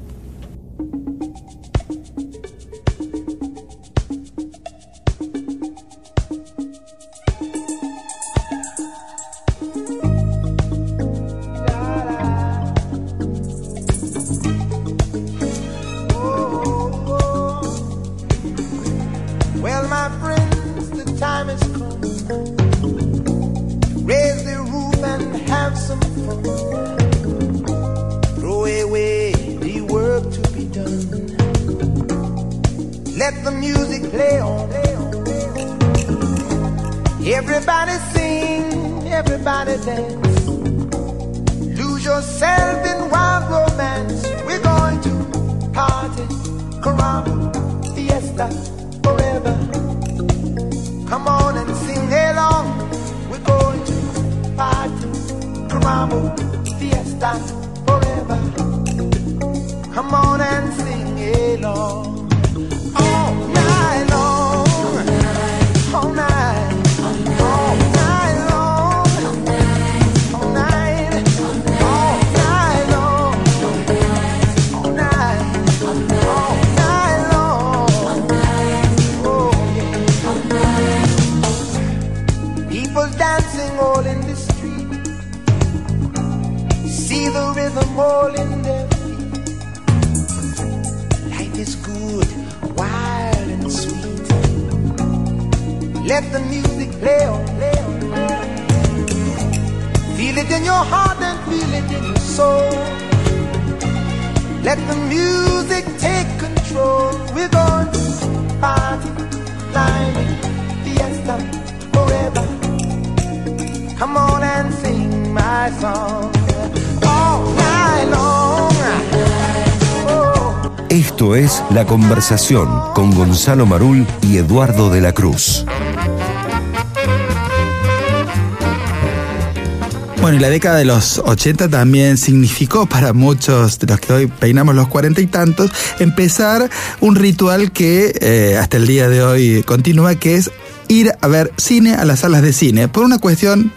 La 121.75 121.85
Conversación 121.87 122.69
con 122.95 123.11
Gonzalo 123.11 123.67
Marul 123.67 124.07
y 124.23 124.37
Eduardo 124.37 124.91
de 124.91 125.01
la 125.01 125.13
Cruz. 125.13 125.67
Bueno, 130.21 130.37
y 130.37 130.41
la 130.41 130.51
década 130.51 130.79
de 130.79 130.85
los 130.85 131.19
80 131.19 131.69
también 131.69 132.17
significó 132.17 132.87
para 132.87 133.13
muchos 133.13 133.81
de 133.81 133.89
los 133.89 133.99
que 133.99 134.13
hoy 134.13 134.27
peinamos 134.29 134.77
los 134.77 134.87
cuarenta 134.87 135.21
y 135.21 135.27
tantos 135.27 135.73
empezar 135.99 136.71
un 137.01 137.17
ritual 137.17 137.73
que 137.73 138.13
eh, 138.21 138.57
hasta 138.57 138.77
el 138.77 138.87
día 138.87 139.09
de 139.09 139.25
hoy 139.25 139.65
continúa, 139.65 140.15
que 140.15 140.37
es 140.37 140.53
ir 140.87 141.13
a 141.21 141.27
ver 141.27 141.53
cine 141.57 141.95
a 141.97 142.05
las 142.05 142.21
salas 142.21 142.43
de 142.43 142.53
cine, 142.53 142.87
por 142.87 143.03
una 143.03 143.19
cuestión 143.19 143.73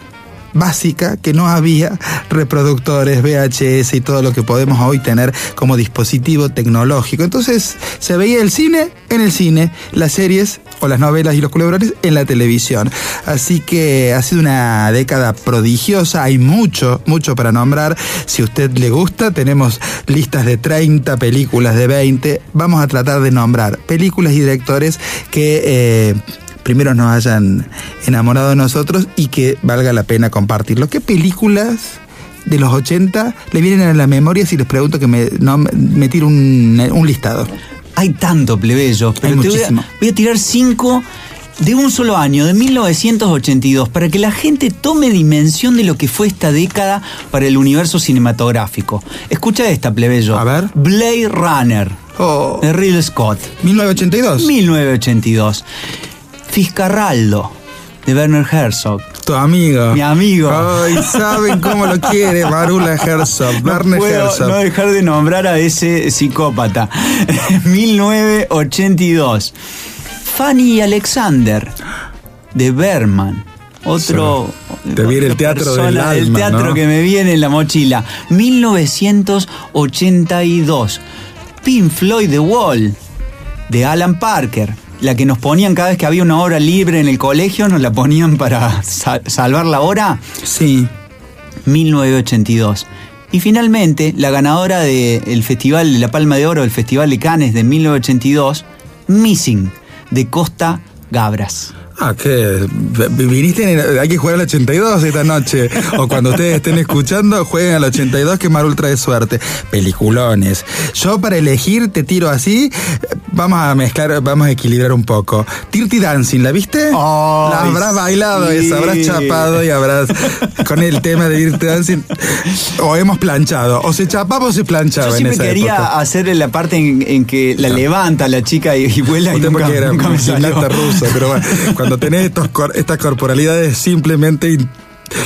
básica 0.52 1.16
que 1.16 1.32
no 1.32 1.48
había 1.48 1.98
reproductores, 2.30 3.22
VHS 3.22 3.94
y 3.94 4.00
todo 4.00 4.22
lo 4.22 4.32
que 4.32 4.42
podemos 4.42 4.80
hoy 4.80 4.98
tener 4.98 5.32
como 5.54 5.76
dispositivo 5.76 6.48
tecnológico. 6.48 7.22
Entonces 7.22 7.76
se 7.98 8.16
veía 8.16 8.40
el 8.40 8.50
cine 8.50 8.90
en 9.10 9.20
el 9.20 9.32
cine, 9.32 9.72
las 9.92 10.12
series 10.12 10.60
o 10.80 10.88
las 10.88 11.00
novelas 11.00 11.34
y 11.34 11.40
los 11.40 11.50
culebrones 11.50 11.94
en 12.02 12.14
la 12.14 12.24
televisión. 12.24 12.90
Así 13.26 13.60
que 13.60 14.14
ha 14.14 14.22
sido 14.22 14.40
una 14.40 14.90
década 14.92 15.32
prodigiosa, 15.32 16.22
hay 16.22 16.38
mucho, 16.38 17.02
mucho 17.06 17.34
para 17.34 17.52
nombrar. 17.52 17.96
Si 18.26 18.42
a 18.42 18.44
usted 18.44 18.70
le 18.78 18.90
gusta, 18.90 19.30
tenemos 19.30 19.80
listas 20.06 20.44
de 20.44 20.56
30 20.56 21.16
películas 21.16 21.76
de 21.76 21.86
20. 21.86 22.40
Vamos 22.52 22.82
a 22.82 22.86
tratar 22.86 23.20
de 23.20 23.30
nombrar 23.30 23.78
películas 23.78 24.32
y 24.32 24.40
directores 24.40 24.98
que... 25.30 25.62
Eh, 25.64 26.14
primero 26.68 26.94
nos 26.94 27.06
hayan 27.10 27.66
enamorado 28.06 28.50
de 28.50 28.56
nosotros 28.56 29.08
y 29.16 29.28
que 29.28 29.56
valga 29.62 29.90
la 29.94 30.02
pena 30.02 30.28
compartirlo. 30.28 30.90
¿Qué 30.90 31.00
películas 31.00 31.98
de 32.44 32.58
los 32.58 32.70
80 32.74 33.34
le 33.52 33.60
vienen 33.62 33.88
a 33.88 33.94
la 33.94 34.06
memoria 34.06 34.44
si 34.44 34.58
les 34.58 34.66
pregunto 34.66 34.98
que 34.98 35.06
me, 35.06 35.30
no, 35.40 35.56
me 35.56 36.10
tire 36.10 36.26
un, 36.26 36.78
un 36.92 37.06
listado? 37.06 37.48
Hay 37.94 38.10
tanto, 38.10 38.60
plebeyo, 38.60 39.14
pero 39.18 39.28
Hay 39.36 39.40
te 39.40 39.48
voy 39.48 39.56
a, 39.56 39.60
muchísimo. 39.60 39.84
voy 39.98 40.08
a 40.10 40.14
tirar 40.14 40.38
cinco 40.38 41.02
de 41.60 41.74
un 41.74 41.90
solo 41.90 42.18
año, 42.18 42.44
de 42.44 42.52
1982, 42.52 43.88
para 43.88 44.10
que 44.10 44.18
la 44.18 44.30
gente 44.30 44.70
tome 44.70 45.08
dimensión 45.08 45.74
de 45.74 45.84
lo 45.84 45.96
que 45.96 46.06
fue 46.06 46.26
esta 46.26 46.52
década 46.52 47.00
para 47.30 47.46
el 47.46 47.56
universo 47.56 47.98
cinematográfico. 47.98 49.02
Escucha 49.30 49.70
esta, 49.70 49.94
plebeyo. 49.94 50.38
A 50.38 50.44
ver. 50.44 50.68
Blade 50.74 51.30
Runner, 51.30 51.90
Oh, 52.18 52.58
de 52.60 52.74
Ridley 52.74 53.02
Scott, 53.02 53.38
1982. 53.62 54.44
1982. 54.44 55.64
Fiscarraldo, 56.50 57.52
de 58.06 58.14
Werner 58.14 58.46
Herzog. 58.50 59.00
Tu 59.24 59.34
amigo. 59.34 59.92
Mi 59.94 60.00
amigo. 60.00 60.50
Ay, 60.50 60.98
saben 61.02 61.60
cómo 61.60 61.84
lo 61.86 62.00
quiere 62.00 62.46
Marula 62.46 62.94
Herzog, 62.94 63.62
No 63.62 63.72
Werner 63.72 63.98
puedo 63.98 64.30
Herzog. 64.30 64.48
no 64.48 64.56
dejar 64.56 64.90
de 64.92 65.02
nombrar 65.02 65.46
a 65.46 65.58
ese 65.58 66.10
psicópata. 66.10 66.88
1982. 67.64 69.52
Fanny 70.36 70.80
Alexander, 70.80 71.70
de 72.54 72.70
Berman. 72.70 73.44
Otro. 73.84 74.50
Te 74.94 75.02
viene 75.04 75.26
el 75.26 75.36
teatro 75.36 75.74
del 75.74 75.96
El 75.96 76.02
alma, 76.02 76.38
teatro 76.38 76.66
¿no? 76.68 76.74
que 76.74 76.86
me 76.86 77.02
viene 77.02 77.34
en 77.34 77.40
la 77.40 77.48
mochila. 77.48 78.04
1982. 78.30 81.00
Pink 81.64 81.90
Floyd 81.92 82.30
The 82.30 82.38
Wall, 82.38 82.94
de 83.68 83.84
Alan 83.84 84.16
Parker. 84.18 84.74
La 85.00 85.14
que 85.14 85.24
nos 85.26 85.38
ponían 85.38 85.74
cada 85.74 85.90
vez 85.90 85.98
que 85.98 86.06
había 86.06 86.22
una 86.22 86.40
hora 86.40 86.58
libre 86.58 86.98
en 87.00 87.06
el 87.08 87.18
colegio, 87.18 87.68
nos 87.68 87.80
la 87.80 87.92
ponían 87.92 88.36
para 88.36 88.82
sa- 88.82 89.20
salvar 89.26 89.64
la 89.66 89.80
hora. 89.80 90.18
Sí. 90.42 90.88
1982. 91.66 92.86
Y 93.30 93.40
finalmente, 93.40 94.14
la 94.16 94.30
ganadora 94.30 94.80
del 94.80 95.42
Festival 95.42 95.92
de 95.92 95.98
la 95.98 96.10
Palma 96.10 96.36
de 96.36 96.46
Oro, 96.46 96.62
del 96.62 96.70
Festival 96.70 97.10
de 97.10 97.18
Cannes 97.18 97.52
de 97.54 97.62
1982, 97.62 98.64
Missing, 99.06 99.70
de 100.10 100.26
Costa 100.28 100.80
Gabras. 101.10 101.74
Ah, 102.00 102.14
¿qué? 102.16 102.66
Viniste 103.10 103.70
en- 103.72 103.98
hay 103.98 104.08
que 104.08 104.16
jugar 104.18 104.36
al 104.36 104.42
82 104.42 105.02
esta 105.02 105.24
noche. 105.24 105.68
O 105.98 106.06
cuando 106.06 106.30
ustedes 106.30 106.56
estén 106.56 106.78
escuchando, 106.78 107.44
jueguen 107.44 107.74
al 107.74 107.84
82 107.84 108.38
que 108.38 108.48
Marul 108.48 108.76
trae 108.76 108.96
suerte. 108.96 109.40
Peliculones. 109.70 110.64
Yo 110.94 111.20
para 111.20 111.36
elegir 111.36 111.88
te 111.92 112.02
tiro 112.04 112.28
así. 112.28 112.70
Vamos 113.32 113.58
a 113.60 113.74
mezclar, 113.74 114.20
vamos 114.20 114.46
a 114.46 114.50
equilibrar 114.50 114.92
un 114.92 115.04
poco. 115.04 115.44
Dirty 115.72 115.98
Dancing, 115.98 116.40
¿la 116.42 116.52
viste? 116.52 116.90
La 116.92 117.62
habrás 117.62 117.94
bailado 117.94 118.50
sí. 118.50 118.56
esa, 118.66 118.78
habrás 118.78 119.00
chapado 119.04 119.62
y 119.64 119.70
habrás 119.70 120.08
con 120.66 120.80
el 120.82 121.00
tema 121.02 121.28
de 121.28 121.36
Dirty 121.36 121.66
Dancing. 121.66 121.98
O 122.80 122.96
hemos 122.96 123.18
planchado. 123.18 123.80
O 123.82 123.92
se 123.92 124.06
chapaba 124.06 124.46
o 124.46 124.52
se 124.52 124.64
planchaba 124.64 125.08
Yo 125.08 125.12
en 125.14 125.18
siempre 125.18 125.34
esa 125.36 125.44
quería 125.44 125.74
época. 125.74 125.98
hacer 126.00 126.36
la 126.36 126.48
parte 126.48 126.76
en, 126.76 127.04
en 127.06 127.24
que 127.24 127.54
la 127.58 127.68
levanta 127.68 128.28
la 128.28 128.42
chica 128.42 128.76
y, 128.76 128.84
y 128.86 129.00
vuela 129.02 129.34
y 129.36 129.40
nunca, 129.40 129.68
era 129.68 129.88
nunca 129.88 130.08
me 130.08 130.18
salió. 130.18 130.54
pero 131.12 131.28
bueno, 131.28 131.44
cuando 131.74 131.87
tenés 131.96 132.26
estos 132.26 132.48
cor- 132.48 132.72
estas 132.74 132.98
corporalidades 132.98 133.78
simplemente 133.78 134.58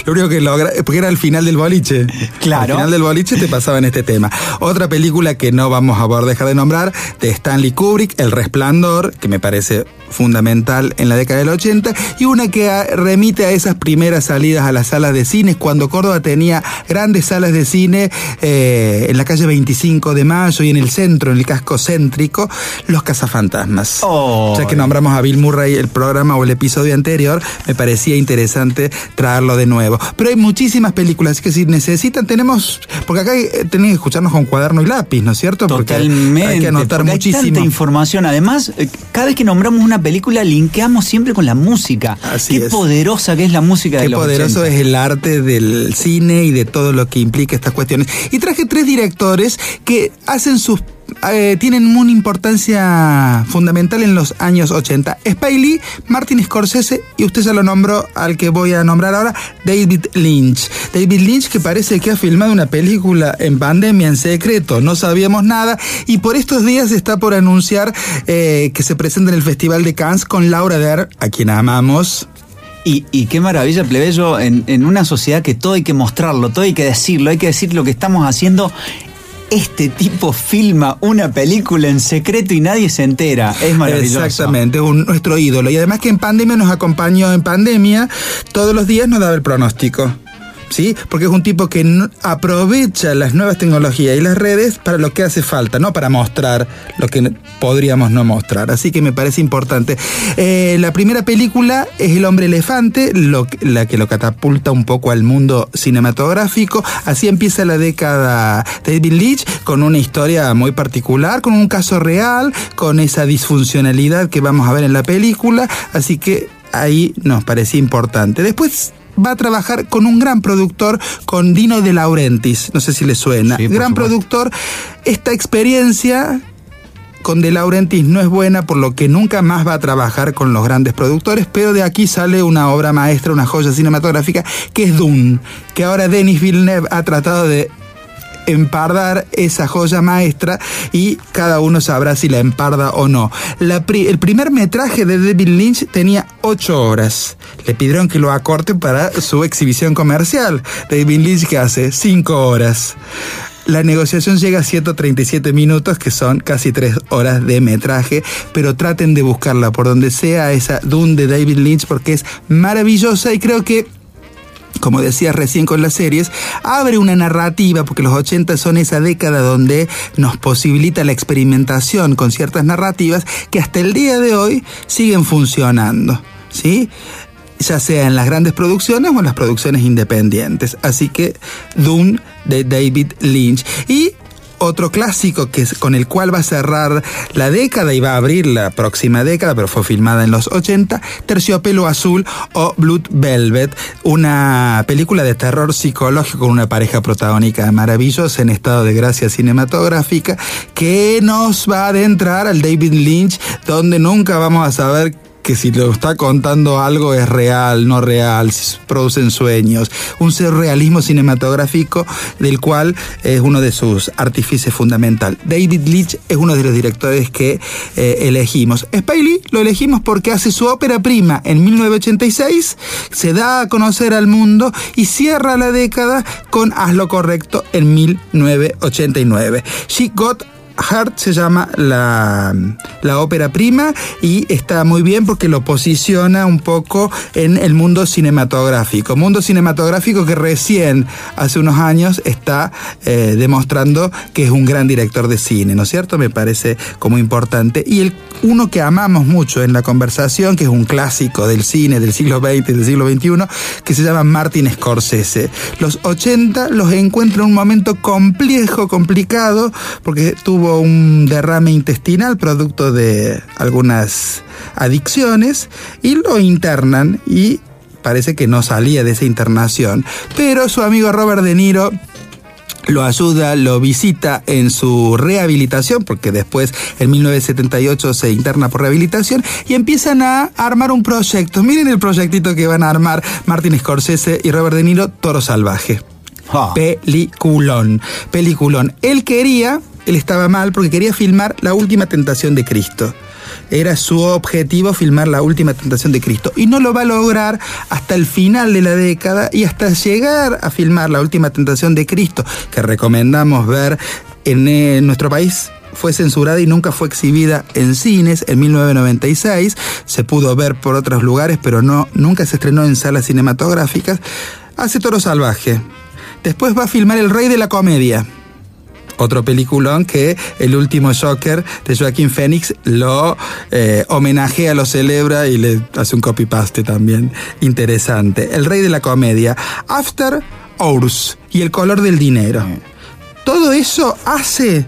lo 0.06 0.12
único 0.12 0.28
que 0.28 0.40
logra, 0.40 0.70
porque 0.84 0.98
era 0.98 1.08
el 1.08 1.18
final 1.18 1.44
del 1.44 1.56
boliche. 1.56 2.06
Claro. 2.40 2.74
Al 2.74 2.78
final 2.78 2.90
del 2.92 3.02
boliche 3.02 3.36
te 3.36 3.48
pasaba 3.48 3.78
en 3.78 3.84
este 3.86 4.04
tema. 4.04 4.30
Otra 4.60 4.88
película 4.88 5.34
que 5.36 5.50
no 5.50 5.70
vamos 5.70 5.98
a 5.98 6.06
poder 6.06 6.24
dejar 6.26 6.46
de 6.46 6.54
nombrar, 6.54 6.92
de 7.20 7.30
Stanley 7.30 7.72
Kubrick, 7.72 8.14
El 8.20 8.30
Resplandor, 8.30 9.12
que 9.14 9.26
me 9.26 9.40
parece 9.40 9.84
fundamental 10.12 10.94
en 10.98 11.08
la 11.08 11.16
década 11.16 11.40
del 11.40 11.48
80, 11.48 11.94
y 12.18 12.24
una 12.24 12.48
que 12.48 12.70
remite 12.96 13.44
a 13.44 13.50
esas 13.50 13.74
primeras 13.74 14.26
salidas 14.26 14.66
a 14.66 14.72
las 14.72 14.88
salas 14.88 15.12
de 15.12 15.24
cine, 15.24 15.54
cuando 15.56 15.88
Córdoba 15.88 16.20
tenía 16.20 16.62
grandes 16.88 17.26
salas 17.26 17.52
de 17.52 17.64
cine 17.64 18.10
eh, 18.40 19.06
en 19.08 19.16
la 19.16 19.24
calle 19.24 19.46
25 19.46 20.14
de 20.14 20.24
Mayo 20.24 20.64
y 20.64 20.70
en 20.70 20.76
el 20.76 20.90
centro, 20.90 21.32
en 21.32 21.38
el 21.38 21.46
casco 21.46 21.78
céntrico, 21.78 22.48
Los 22.86 23.02
Cazafantasmas. 23.02 24.00
Oh. 24.02 24.54
Ya 24.58 24.66
que 24.66 24.76
nombramos 24.76 25.14
a 25.14 25.20
Bill 25.20 25.38
Murray 25.38 25.74
el 25.74 25.88
programa 25.88 26.36
o 26.36 26.44
el 26.44 26.50
episodio 26.50 26.94
anterior, 26.94 27.42
me 27.66 27.74
parecía 27.74 28.16
interesante 28.16 28.90
traerlo 29.14 29.56
de 29.56 29.66
nuevo. 29.66 29.98
Pero 30.16 30.30
hay 30.30 30.36
muchísimas 30.36 30.92
películas 30.92 31.40
que 31.40 31.52
si 31.52 31.66
necesitan 31.66 32.26
tenemos, 32.26 32.80
porque 33.06 33.22
acá 33.22 33.36
eh, 33.36 33.66
tienen 33.70 33.90
que 33.90 33.94
escucharnos 33.94 34.32
con 34.32 34.44
cuaderno 34.44 34.82
y 34.82 34.86
lápiz, 34.86 35.22
¿no 35.22 35.32
es 35.32 35.38
cierto? 35.38 35.66
Porque 35.66 35.94
Totalmente. 35.94 36.46
hay 36.46 36.60
que 36.60 36.68
anotar 36.68 36.98
porque 37.00 37.10
hay 37.12 37.16
muchísimo. 37.16 37.42
tanta 37.42 37.60
información. 37.60 38.26
Además, 38.26 38.72
eh, 38.76 38.88
cada 39.12 39.26
vez 39.26 39.34
que 39.34 39.44
nombramos 39.44 39.82
una 39.82 39.98
película, 40.02 40.44
linkeamos 40.44 41.04
siempre 41.04 41.32
con 41.34 41.46
la 41.46 41.54
música. 41.54 42.18
Así 42.22 42.58
Qué 42.58 42.66
es. 42.66 42.70
poderosa 42.72 43.36
que 43.36 43.44
es 43.44 43.52
la 43.52 43.60
música 43.60 43.98
de 43.98 44.04
Qué 44.04 44.08
los 44.10 44.20
poderoso 44.20 44.60
80. 44.60 44.74
es 44.74 44.80
el 44.80 44.94
arte 44.94 45.40
del 45.42 45.94
cine 45.94 46.44
y 46.44 46.50
de 46.50 46.64
todo 46.64 46.92
lo 46.92 47.08
que 47.08 47.20
implica 47.20 47.54
estas 47.56 47.72
cuestiones. 47.72 48.08
Y 48.30 48.38
traje 48.38 48.66
tres 48.66 48.86
directores 48.86 49.58
que 49.84 50.12
hacen 50.26 50.58
sus 50.58 50.80
eh, 51.30 51.56
tienen 51.58 51.96
una 51.96 52.10
importancia 52.10 53.44
fundamental 53.48 54.02
en 54.02 54.14
los 54.14 54.34
años 54.38 54.70
80. 54.70 55.18
Spike 55.24 55.58
Lee, 55.58 55.80
Martin 56.08 56.42
Scorsese 56.42 57.02
y 57.16 57.24
usted 57.24 57.42
ya 57.42 57.52
lo 57.52 57.62
nombró 57.62 58.06
al 58.14 58.36
que 58.36 58.48
voy 58.48 58.72
a 58.72 58.82
nombrar 58.82 59.14
ahora, 59.14 59.34
David 59.64 60.06
Lynch. 60.14 60.68
David 60.92 61.20
Lynch 61.20 61.48
que 61.48 61.60
parece 61.60 62.00
que 62.00 62.10
ha 62.10 62.16
filmado 62.16 62.52
una 62.52 62.66
película 62.66 63.36
en 63.38 63.58
pandemia 63.58 64.08
en 64.08 64.16
secreto, 64.16 64.80
no 64.80 64.96
sabíamos 64.96 65.44
nada 65.44 65.78
y 66.06 66.18
por 66.18 66.36
estos 66.36 66.64
días 66.64 66.90
está 66.90 67.16
por 67.18 67.34
anunciar 67.34 67.94
eh, 68.26 68.72
que 68.74 68.82
se 68.82 68.96
presenta 68.96 69.30
en 69.30 69.36
el 69.36 69.42
Festival 69.42 69.84
de 69.84 69.94
Cannes 69.94 70.24
con 70.24 70.50
Laura 70.50 70.78
Dern, 70.78 71.08
a 71.20 71.28
quien 71.28 71.50
amamos, 71.50 72.28
Y, 72.84 73.26
qué 73.26 73.40
maravilla, 73.40 73.84
plebeyo, 73.84 74.40
en 74.40 74.84
una 74.84 75.04
sociedad 75.04 75.40
que 75.40 75.54
todo 75.54 75.74
hay 75.74 75.84
que 75.84 75.94
mostrarlo, 75.94 76.48
todo 76.48 76.62
hay 76.62 76.74
que 76.74 76.84
decirlo, 76.84 77.30
hay 77.30 77.38
que 77.38 77.46
decir 77.46 77.74
lo 77.74 77.84
que 77.84 77.90
estamos 77.92 78.26
haciendo. 78.26 78.72
Este 79.52 79.90
tipo 79.90 80.32
filma 80.32 80.96
una 81.02 81.30
película 81.30 81.86
en 81.88 82.00
secreto 82.00 82.54
y 82.54 82.62
nadie 82.62 82.88
se 82.88 83.02
entera. 83.02 83.54
Es 83.62 83.76
maravilloso. 83.76 84.24
Exactamente, 84.24 84.80
un, 84.80 85.04
nuestro 85.04 85.36
ídolo. 85.36 85.68
Y 85.68 85.76
además 85.76 85.98
que 86.00 86.08
en 86.08 86.16
pandemia 86.16 86.56
nos 86.56 86.70
acompañó 86.70 87.30
en 87.34 87.42
pandemia, 87.42 88.08
todos 88.52 88.74
los 88.74 88.86
días 88.86 89.08
nos 89.08 89.20
daba 89.20 89.34
el 89.34 89.42
pronóstico. 89.42 90.10
¿Sí? 90.72 90.96
Porque 91.10 91.26
es 91.26 91.30
un 91.30 91.42
tipo 91.42 91.68
que 91.68 91.84
aprovecha 92.22 93.14
las 93.14 93.34
nuevas 93.34 93.58
tecnologías 93.58 94.16
y 94.16 94.20
las 94.20 94.38
redes 94.38 94.78
para 94.78 94.96
lo 94.96 95.12
que 95.12 95.22
hace 95.22 95.42
falta, 95.42 95.78
no 95.78 95.92
para 95.92 96.08
mostrar 96.08 96.66
lo 96.98 97.08
que 97.08 97.32
podríamos 97.60 98.10
no 98.10 98.24
mostrar. 98.24 98.70
Así 98.70 98.90
que 98.90 99.02
me 99.02 99.12
parece 99.12 99.42
importante. 99.42 99.98
Eh, 100.36 100.76
la 100.80 100.92
primera 100.92 101.24
película 101.24 101.86
es 101.98 102.16
El 102.16 102.24
hombre 102.24 102.46
elefante, 102.46 103.12
lo 103.14 103.46
la 103.60 103.86
que 103.86 103.98
lo 103.98 104.08
catapulta 104.08 104.70
un 104.70 104.84
poco 104.84 105.10
al 105.10 105.22
mundo 105.22 105.68
cinematográfico. 105.74 106.82
Así 107.04 107.28
empieza 107.28 107.64
la 107.64 107.76
década 107.76 108.64
de 108.84 108.94
David 108.94 109.12
Leitch 109.12 109.44
con 109.64 109.82
una 109.82 109.98
historia 109.98 110.54
muy 110.54 110.72
particular, 110.72 111.42
con 111.42 111.52
un 111.52 111.68
caso 111.68 112.00
real, 112.00 112.52
con 112.76 112.98
esa 112.98 113.26
disfuncionalidad 113.26 114.30
que 114.30 114.40
vamos 114.40 114.68
a 114.68 114.72
ver 114.72 114.84
en 114.84 114.92
la 114.92 115.02
película. 115.02 115.68
Así 115.92 116.18
que 116.18 116.48
ahí 116.72 117.14
nos 117.22 117.44
parecía 117.44 117.78
importante. 117.78 118.42
Después 118.42 118.92
va 119.18 119.32
a 119.32 119.36
trabajar 119.36 119.88
con 119.88 120.06
un 120.06 120.18
gran 120.18 120.42
productor, 120.42 120.98
con 121.24 121.54
Dino 121.54 121.80
De 121.80 121.92
Laurentiis, 121.92 122.70
no 122.74 122.80
sé 122.80 122.92
si 122.92 123.04
le 123.04 123.14
suena. 123.14 123.56
Sí, 123.56 123.68
gran 123.68 123.94
productor. 123.94 124.50
Esta 125.04 125.32
experiencia 125.32 126.40
con 127.22 127.40
De 127.40 127.50
Laurentiis 127.52 128.04
no 128.04 128.20
es 128.20 128.28
buena, 128.28 128.66
por 128.66 128.76
lo 128.76 128.94
que 128.94 129.08
nunca 129.08 129.42
más 129.42 129.66
va 129.66 129.74
a 129.74 129.78
trabajar 129.78 130.34
con 130.34 130.52
los 130.52 130.64
grandes 130.64 130.92
productores, 130.92 131.46
pero 131.50 131.72
de 131.72 131.82
aquí 131.82 132.06
sale 132.06 132.42
una 132.42 132.70
obra 132.70 132.92
maestra, 132.92 133.32
una 133.32 133.46
joya 133.46 133.72
cinematográfica, 133.72 134.44
que 134.72 134.84
es 134.84 134.96
Dune, 134.96 135.38
que 135.74 135.84
ahora 135.84 136.08
Denis 136.08 136.40
Villeneuve 136.40 136.88
ha 136.90 137.02
tratado 137.04 137.46
de 137.46 137.70
empardar 138.46 139.26
esa 139.32 139.66
joya 139.66 140.02
maestra 140.02 140.58
y 140.92 141.16
cada 141.32 141.60
uno 141.60 141.80
sabrá 141.80 142.16
si 142.16 142.28
la 142.28 142.38
emparda 142.38 142.90
o 142.90 143.08
no. 143.08 143.30
El 143.60 144.18
primer 144.18 144.50
metraje 144.50 145.04
de 145.04 145.18
David 145.18 145.48
Lynch 145.48 145.90
tenía 145.90 146.26
ocho 146.42 146.82
horas. 146.82 147.36
Le 147.66 147.74
pidieron 147.74 148.08
que 148.08 148.18
lo 148.18 148.32
acorte 148.32 148.74
para 148.74 149.12
su 149.12 149.44
exhibición 149.44 149.94
comercial. 149.94 150.62
David 150.90 151.20
Lynch 151.20 151.46
que 151.46 151.58
hace 151.58 151.92
cinco 151.92 152.46
horas. 152.46 152.96
La 153.66 153.84
negociación 153.84 154.38
llega 154.38 154.58
a 154.58 154.64
137 154.64 155.52
minutos, 155.52 155.96
que 155.96 156.10
son 156.10 156.40
casi 156.40 156.72
tres 156.72 156.96
horas 157.10 157.46
de 157.46 157.60
metraje, 157.60 158.24
pero 158.52 158.74
traten 158.74 159.14
de 159.14 159.22
buscarla 159.22 159.70
por 159.70 159.86
donde 159.86 160.10
sea 160.10 160.52
esa 160.52 160.80
Dune 160.80 161.14
de 161.14 161.28
David 161.28 161.58
Lynch 161.58 161.86
porque 161.86 162.14
es 162.14 162.24
maravillosa 162.48 163.32
y 163.32 163.38
creo 163.38 163.62
que 163.62 163.86
como 164.80 165.00
decía 165.00 165.32
recién 165.32 165.66
con 165.66 165.82
las 165.82 165.94
series, 165.94 166.30
abre 166.62 166.98
una 166.98 167.16
narrativa, 167.16 167.84
porque 167.84 168.02
los 168.02 168.12
80 168.12 168.56
son 168.56 168.76
esa 168.76 169.00
década 169.00 169.40
donde 169.40 169.88
nos 170.16 170.36
posibilita 170.36 171.04
la 171.04 171.12
experimentación 171.12 172.16
con 172.16 172.32
ciertas 172.32 172.64
narrativas 172.64 173.24
que 173.50 173.60
hasta 173.60 173.80
el 173.80 173.92
día 173.92 174.18
de 174.18 174.34
hoy 174.34 174.64
siguen 174.86 175.24
funcionando. 175.24 176.20
¿Sí? 176.50 176.90
ya 177.62 177.80
sea 177.80 178.06
en 178.06 178.16
las 178.16 178.26
grandes 178.26 178.52
producciones 178.52 179.12
o 179.14 179.18
en 179.18 179.24
las 179.24 179.34
producciones 179.34 179.82
independientes. 179.82 180.76
Así 180.82 181.08
que 181.08 181.34
Dune 181.76 182.20
de 182.44 182.64
David 182.64 183.12
Lynch. 183.20 183.64
Y 183.88 184.12
otro 184.62 184.90
clásico 184.90 185.50
que 185.50 185.62
es, 185.62 185.74
con 185.74 185.94
el 185.94 186.06
cual 186.06 186.32
va 186.32 186.38
a 186.38 186.42
cerrar 186.42 187.02
la 187.34 187.50
década 187.50 187.94
y 187.94 188.00
va 188.00 188.14
a 188.14 188.16
abrir 188.16 188.46
la 188.46 188.70
próxima 188.70 189.24
década, 189.24 189.54
pero 189.54 189.68
fue 189.68 189.84
filmada 189.84 190.24
en 190.24 190.30
los 190.30 190.48
80, 190.48 191.00
Terciopelo 191.26 191.86
Azul 191.86 192.24
o 192.52 192.74
Blood 192.76 193.08
Velvet, 193.10 193.76
una 194.02 194.84
película 194.86 195.22
de 195.22 195.34
terror 195.34 195.74
psicológico 195.74 196.38
con 196.38 196.50
una 196.50 196.68
pareja 196.68 197.00
protagónica 197.00 197.70
maravillosa 197.72 198.42
en 198.42 198.50
estado 198.50 198.84
de 198.84 198.94
gracia 198.94 199.28
cinematográfica 199.28 200.36
que 200.74 201.20
nos 201.22 201.68
va 201.70 201.86
a 201.86 201.88
adentrar 201.88 202.46
al 202.46 202.62
David 202.62 202.92
Lynch, 202.92 203.40
donde 203.66 203.98
nunca 203.98 204.38
vamos 204.38 204.66
a 204.66 204.72
saber 204.72 205.14
que 205.42 205.56
si 205.56 205.72
lo 205.72 205.90
está 205.90 206.16
contando 206.16 206.80
algo 206.80 207.14
es 207.14 207.28
real, 207.28 207.86
no 207.88 208.00
real, 208.00 208.52
si 208.52 208.78
producen 208.86 209.30
sueños. 209.30 209.90
Un 210.18 210.32
surrealismo 210.32 211.02
cinematográfico 211.02 212.06
del 212.38 212.60
cual 212.60 212.94
es 213.22 213.40
uno 213.40 213.60
de 213.60 213.72
sus 213.72 214.10
artífices 214.16 214.72
fundamental. 214.72 215.38
David 215.44 215.86
Leitch 215.86 216.18
es 216.28 216.36
uno 216.36 216.54
de 216.54 216.62
los 216.62 216.72
directores 216.72 217.30
que 217.30 217.60
eh, 217.96 218.18
elegimos. 218.22 218.86
Spiley 218.94 219.42
lo 219.50 219.60
elegimos 219.60 220.00
porque 220.00 220.32
hace 220.32 220.52
su 220.52 220.66
ópera 220.66 221.00
prima 221.00 221.40
en 221.44 221.64
1986, 221.64 222.78
se 223.10 223.32
da 223.32 223.62
a 223.62 223.68
conocer 223.68 224.14
al 224.14 224.26
mundo 224.26 224.72
y 224.96 225.06
cierra 225.06 225.56
la 225.56 225.72
década 225.72 226.24
con 226.50 226.72
Haz 226.72 226.94
lo 226.94 227.08
correcto 227.08 227.64
en 227.72 227.94
1989. 227.94 229.64
She 229.88 230.12
Got 230.14 230.44
Heart 230.78 231.18
se 231.18 231.32
llama 231.32 231.68
la, 231.76 232.54
la, 233.02 233.18
ópera 233.20 233.52
prima 233.52 233.92
y 234.20 234.46
está 234.52 234.84
muy 234.84 235.02
bien 235.02 235.26
porque 235.26 235.48
lo 235.48 235.64
posiciona 235.64 236.46
un 236.46 236.58
poco 236.60 237.10
en 237.34 237.56
el 237.56 237.74
mundo 237.74 238.06
cinematográfico. 238.06 239.16
Mundo 239.16 239.42
cinematográfico 239.42 240.24
que 240.24 240.34
recién, 240.34 241.06
hace 241.36 241.58
unos 241.58 241.78
años, 241.78 242.22
está 242.24 242.72
eh, 243.04 243.36
demostrando 243.38 244.10
que 244.32 244.44
es 244.44 244.50
un 244.50 244.64
gran 244.64 244.88
director 244.88 245.28
de 245.28 245.38
cine, 245.38 245.74
¿no 245.74 245.82
es 245.82 245.88
cierto? 245.88 246.18
Me 246.18 246.30
parece 246.30 246.76
como 246.98 247.18
importante. 247.18 247.84
Y 247.86 248.00
el, 248.00 248.14
uno 248.42 248.70
que 248.70 248.82
amamos 248.82 249.26
mucho 249.26 249.62
en 249.62 249.72
la 249.72 249.82
conversación, 249.82 250.56
que 250.56 250.64
es 250.64 250.70
un 250.70 250.84
clásico 250.84 251.46
del 251.46 251.64
cine 251.64 252.00
del 252.00 252.12
siglo 252.12 252.38
XX, 252.38 252.66
del 252.66 252.84
siglo 252.84 253.08
XXI, 253.08 253.46
que 253.84 253.94
se 253.94 254.02
llama 254.02 254.24
Martin 254.24 254.70
Scorsese. 254.70 255.50
Los 255.78 255.98
80 256.02 256.68
los 256.70 256.92
encuentra 256.92 257.42
en 257.42 257.48
un 257.48 257.54
momento 257.54 258.00
complejo, 258.00 258.88
complicado, 258.88 259.72
porque 260.02 260.34
tuvo 260.42 260.61
un 260.62 261.26
derrame 261.26 261.72
intestinal 261.72 262.36
producto 262.36 262.92
de 262.92 263.42
algunas 263.56 264.42
adicciones 264.74 265.68
y 266.02 266.14
lo 266.14 266.38
internan 266.38 267.20
y 267.26 267.60
parece 268.02 268.34
que 268.34 268.46
no 268.46 268.62
salía 268.62 269.04
de 269.04 269.12
esa 269.12 269.24
internación. 269.24 270.04
Pero 270.36 270.68
su 270.68 270.82
amigo 270.82 271.12
Robert 271.12 271.42
De 271.42 271.54
Niro 271.54 271.90
lo 272.86 273.04
ayuda, 273.04 273.54
lo 273.56 273.80
visita 273.80 274.42
en 274.46 274.70
su 274.70 275.16
rehabilitación, 275.16 276.04
porque 276.04 276.32
después 276.32 276.74
en 276.98 277.10
1978 277.10 278.14
se 278.14 278.30
interna 278.30 278.68
por 278.68 278.82
rehabilitación 278.82 279.42
y 279.66 279.74
empiezan 279.74 280.22
a 280.22 280.50
armar 280.56 280.90
un 280.90 281.02
proyecto. 281.02 281.62
Miren 281.62 281.88
el 281.88 281.98
proyectito 281.98 282.54
que 282.54 282.66
van 282.66 282.82
a 282.82 282.90
armar 282.90 283.22
Martin 283.46 283.78
Scorsese 283.78 284.40
y 284.42 284.50
Robert 284.50 284.76
De 284.76 284.82
Niro, 284.82 285.08
Toro 285.08 285.40
Salvaje. 285.40 286.00
Ah. 286.52 286.72
Peliculón, 286.74 288.02
peliculón. 288.30 288.94
Él 289.00 289.24
quería 289.24 289.80
él 290.06 290.16
estaba 290.16 290.48
mal 290.48 290.72
porque 290.72 290.90
quería 290.90 291.12
filmar 291.12 291.54
la 291.60 291.74
última 291.74 292.06
tentación 292.06 292.54
de 292.54 292.64
Cristo. 292.64 293.14
Era 293.70 293.96
su 293.96 294.20
objetivo 294.20 294.92
filmar 294.92 295.28
la 295.28 295.42
última 295.42 295.74
tentación 295.74 296.12
de 296.12 296.20
Cristo. 296.20 296.52
Y 296.56 296.66
no 296.66 296.80
lo 296.80 296.92
va 296.92 297.02
a 297.02 297.04
lograr 297.04 297.58
hasta 297.88 298.14
el 298.14 298.26
final 298.26 298.72
de 298.72 298.82
la 298.82 298.94
década 298.94 299.48
y 299.52 299.64
hasta 299.64 299.90
llegar 299.90 300.58
a 300.62 300.70
filmar 300.70 301.10
la 301.10 301.20
última 301.20 301.50
tentación 301.50 301.94
de 301.94 302.06
Cristo, 302.06 302.44
que 302.70 302.82
recomendamos 302.82 303.66
ver 303.66 303.98
en, 304.44 304.68
eh, 304.68 305.00
nuestro 305.02 305.30
país 305.30 305.70
fue 305.94 306.12
censurada 306.12 306.58
y 306.58 306.66
nunca 306.66 306.90
fue 306.90 307.06
exhibida 307.06 307.64
en 307.74 307.94
cines 307.94 308.44
en 308.48 308.60
1996. 308.60 309.76
Se 310.06 310.24
pudo 310.24 310.56
ver 310.56 310.74
por 310.74 310.94
otros 310.94 311.22
lugares, 311.22 311.58
pero 311.62 311.82
no, 311.82 312.08
nunca 312.14 312.46
se 312.46 312.56
estrenó 312.56 312.84
en 312.84 312.96
salas 312.96 313.26
cinematográficas. 313.26 314.20
Hace 314.76 315.00
Toro 315.00 315.20
Salvaje. 315.20 315.80
Después 316.42 316.76
va 316.76 316.84
a 316.84 316.88
filmar 316.88 317.18
El 317.18 317.30
Rey 317.30 317.48
de 317.48 317.58
la 317.58 317.68
Comedia 317.68 318.26
otro 319.22 319.44
peliculón 319.44 320.04
que 320.04 320.36
el 320.58 320.76
último 320.76 321.12
Joker 321.14 321.64
de 321.84 321.96
Joaquín 321.96 322.30
Phoenix 322.30 322.74
lo 322.84 323.36
eh, 323.70 324.04
homenajea, 324.08 324.74
lo 324.74 324.86
celebra 324.86 325.46
y 325.46 325.58
le 325.58 325.80
hace 325.96 326.14
un 326.14 326.20
copy-paste 326.20 326.82
también 326.82 327.32
interesante. 327.60 328.50
El 328.52 328.64
rey 328.64 328.80
de 328.80 328.88
la 328.88 329.00
comedia, 329.00 329.56
After 329.88 330.42
Hours 330.78 331.38
y 331.50 331.62
el 331.62 331.70
color 331.70 332.00
del 332.00 332.18
dinero. 332.18 332.64
Todo 333.44 333.72
eso 333.72 334.16
hace 334.24 334.86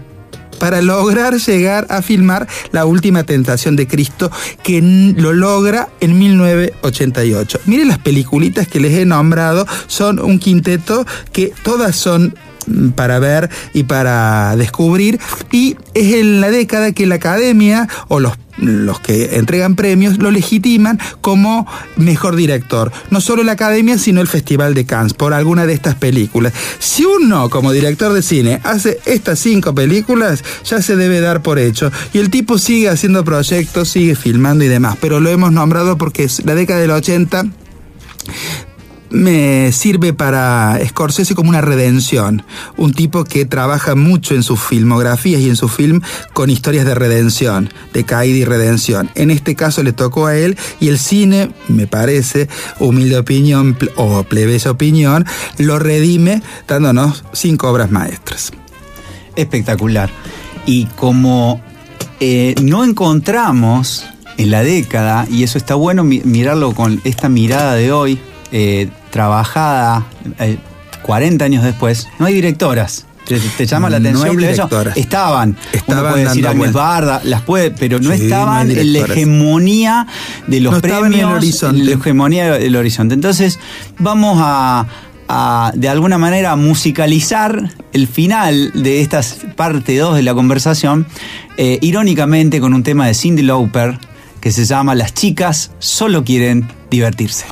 para 0.59 0.81
lograr 0.81 1.35
llegar 1.35 1.87
a 1.89 2.01
filmar 2.01 2.47
La 2.71 2.85
Última 2.85 3.23
Tentación 3.23 3.75
de 3.75 3.87
Cristo, 3.87 4.31
que 4.63 4.81
lo 4.81 5.33
logra 5.33 5.89
en 5.99 6.17
1988. 6.17 7.59
Miren 7.65 7.89
las 7.89 7.99
peliculitas 7.99 8.67
que 8.67 8.79
les 8.79 8.93
he 8.93 9.05
nombrado, 9.05 9.67
son 9.87 10.19
un 10.19 10.39
quinteto 10.39 11.05
que 11.31 11.53
todas 11.63 11.95
son 11.95 12.35
para 12.95 13.19
ver 13.19 13.49
y 13.73 13.83
para 13.83 14.55
descubrir. 14.55 15.19
Y 15.51 15.77
es 15.93 16.13
en 16.15 16.41
la 16.41 16.51
década 16.51 16.91
que 16.91 17.05
la 17.05 17.15
academia 17.15 17.87
o 18.07 18.19
los 18.19 18.37
los 18.57 18.99
que 18.99 19.35
entregan 19.35 19.75
premios 19.75 20.17
lo 20.17 20.31
legitiman 20.31 20.99
como 21.21 21.67
mejor 21.97 22.35
director. 22.35 22.91
No 23.09 23.21
solo 23.21 23.43
la 23.43 23.53
academia, 23.53 23.97
sino 23.97 24.21
el 24.21 24.27
Festival 24.27 24.73
de 24.73 24.85
Cannes 24.85 25.13
por 25.13 25.33
alguna 25.33 25.65
de 25.65 25.73
estas 25.73 25.95
películas. 25.95 26.53
Si 26.79 27.03
uno, 27.03 27.49
como 27.49 27.71
director 27.71 28.13
de 28.13 28.21
cine, 28.21 28.61
hace 28.63 28.99
estas 29.05 29.39
cinco 29.39 29.75
películas, 29.75 30.43
ya 30.63 30.81
se 30.81 30.95
debe 30.95 31.21
dar 31.21 31.41
por 31.41 31.59
hecho. 31.59 31.91
Y 32.13 32.19
el 32.19 32.29
tipo 32.29 32.57
sigue 32.57 32.89
haciendo 32.89 33.23
proyectos, 33.23 33.89
sigue 33.89 34.15
filmando 34.15 34.63
y 34.63 34.67
demás. 34.67 34.97
Pero 35.01 35.19
lo 35.19 35.29
hemos 35.29 35.51
nombrado 35.51 35.97
porque 35.97 36.23
es 36.23 36.45
la 36.45 36.55
década 36.55 36.79
del 36.79 36.91
80 36.91 37.45
me 39.09 39.71
sirve 39.71 40.13
para 40.13 40.79
Scorsese 40.85 41.35
como 41.35 41.49
una 41.49 41.61
redención. 41.61 42.43
Un 42.77 42.93
tipo 42.93 43.23
que 43.23 43.45
trabaja 43.45 43.95
mucho 43.95 44.35
en 44.35 44.43
sus 44.43 44.59
filmografías 44.59 45.41
y 45.41 45.49
en 45.49 45.55
su 45.55 45.67
film 45.67 46.01
con 46.33 46.49
historias 46.49 46.85
de 46.85 46.95
redención, 46.95 47.69
de 47.93 48.03
caída 48.03 48.37
y 48.37 48.45
redención. 48.45 49.09
En 49.15 49.31
este 49.31 49.55
caso 49.55 49.83
le 49.83 49.93
tocó 49.93 50.27
a 50.27 50.35
él 50.35 50.57
y 50.79 50.89
el 50.89 50.99
cine, 50.99 51.51
me 51.67 51.87
parece, 51.87 52.49
humilde 52.79 53.17
opinión 53.17 53.77
o 53.95 54.23
plebeya 54.23 54.71
opinión, 54.71 55.25
lo 55.57 55.79
redime 55.79 56.41
dándonos 56.67 57.23
cinco 57.33 57.69
obras 57.69 57.91
maestras. 57.91 58.51
Espectacular. 59.35 60.09
Y 60.65 60.85
como 60.85 61.61
eh, 62.19 62.55
no 62.61 62.83
encontramos 62.83 64.05
en 64.37 64.51
la 64.51 64.63
década, 64.63 65.27
y 65.29 65.43
eso 65.43 65.57
está 65.57 65.75
bueno 65.75 66.03
mirarlo 66.03 66.73
con 66.73 66.99
esta 67.05 67.29
mirada 67.29 67.75
de 67.75 67.91
hoy, 67.91 68.19
eh, 68.57 68.87
trabajada 69.09 70.05
40 71.01 71.43
eh, 71.43 71.45
años 71.45 71.61
después, 71.61 72.07
no 72.19 72.25
hay 72.25 72.35
directoras. 72.35 73.05
¿Te, 73.25 73.65
llama 73.65 73.89
la 73.89 73.97
atención? 73.97 74.41
estaban. 74.41 74.93
Estaban. 74.95 75.57
puede 76.13 76.23
decir 76.23 76.47
Agnes 76.47 76.71
Barda, 76.71 77.19
las 77.25 77.41
puede, 77.41 77.71
pero 77.71 77.99
no 77.99 78.13
estaban 78.13 78.71
en 78.71 78.93
la 78.93 78.99
hegemonía 78.99 80.07
de 80.47 80.61
los 80.61 80.79
premios. 80.79 81.05
En 81.05 81.13
el 81.19 81.25
horizonte. 81.25 81.83
la 81.83 81.91
hegemonía 81.91 82.53
del 82.53 82.75
horizonte. 82.77 83.13
Entonces, 83.13 83.59
vamos 83.99 84.37
a, 84.39 84.85
de 85.73 85.89
alguna 85.89 86.17
manera 86.17 86.55
musicalizar 86.55 87.71
el 87.91 88.07
final 88.07 88.71
de 88.73 89.01
esta 89.01 89.19
parte 89.57 89.97
2 89.97 90.15
de 90.15 90.23
la 90.23 90.33
conversación, 90.33 91.07
eh, 91.57 91.77
irónicamente 91.81 92.61
con 92.61 92.73
un 92.73 92.83
tema 92.83 93.05
de 93.05 93.15
Cindy 93.15 93.41
Lauper 93.41 93.99
que 94.39 94.51
se 94.51 94.63
llama 94.63 94.95
Las 94.95 95.13
chicas 95.13 95.71
solo 95.79 96.23
quieren 96.23 96.69
divertirse. 96.89 97.45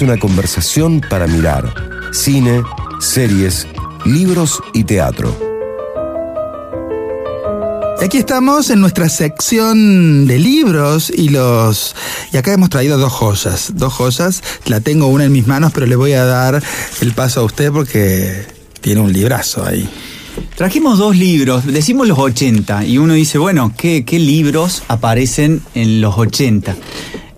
Es 0.00 0.02
una 0.02 0.18
conversación 0.18 1.02
para 1.10 1.26
mirar 1.26 1.74
cine, 2.12 2.62
series, 3.00 3.66
libros 4.06 4.62
y 4.72 4.84
teatro. 4.84 5.36
Aquí 8.02 8.16
estamos 8.16 8.70
en 8.70 8.80
nuestra 8.80 9.10
sección 9.10 10.26
de 10.26 10.38
libros 10.38 11.12
y 11.14 11.28
los 11.28 11.94
y 12.32 12.38
acá 12.38 12.54
hemos 12.54 12.70
traído 12.70 12.96
dos 12.96 13.12
joyas, 13.12 13.72
dos 13.74 13.92
joyas. 13.92 14.42
La 14.64 14.80
tengo 14.80 15.06
una 15.08 15.24
en 15.24 15.32
mis 15.32 15.46
manos, 15.46 15.70
pero 15.74 15.84
le 15.84 15.96
voy 15.96 16.12
a 16.12 16.24
dar 16.24 16.62
el 17.02 17.12
paso 17.12 17.40
a 17.40 17.44
usted 17.44 17.70
porque 17.70 18.46
tiene 18.80 19.02
un 19.02 19.12
librazo 19.12 19.66
ahí. 19.66 19.86
Trajimos 20.56 20.96
dos 20.96 21.14
libros, 21.14 21.66
decimos 21.66 22.08
los 22.08 22.18
80, 22.18 22.86
y 22.86 22.96
uno 22.96 23.12
dice, 23.12 23.36
bueno, 23.36 23.74
¿qué, 23.76 24.06
qué 24.06 24.18
libros 24.18 24.82
aparecen 24.88 25.60
en 25.74 26.00
los 26.00 26.16
80? 26.16 26.74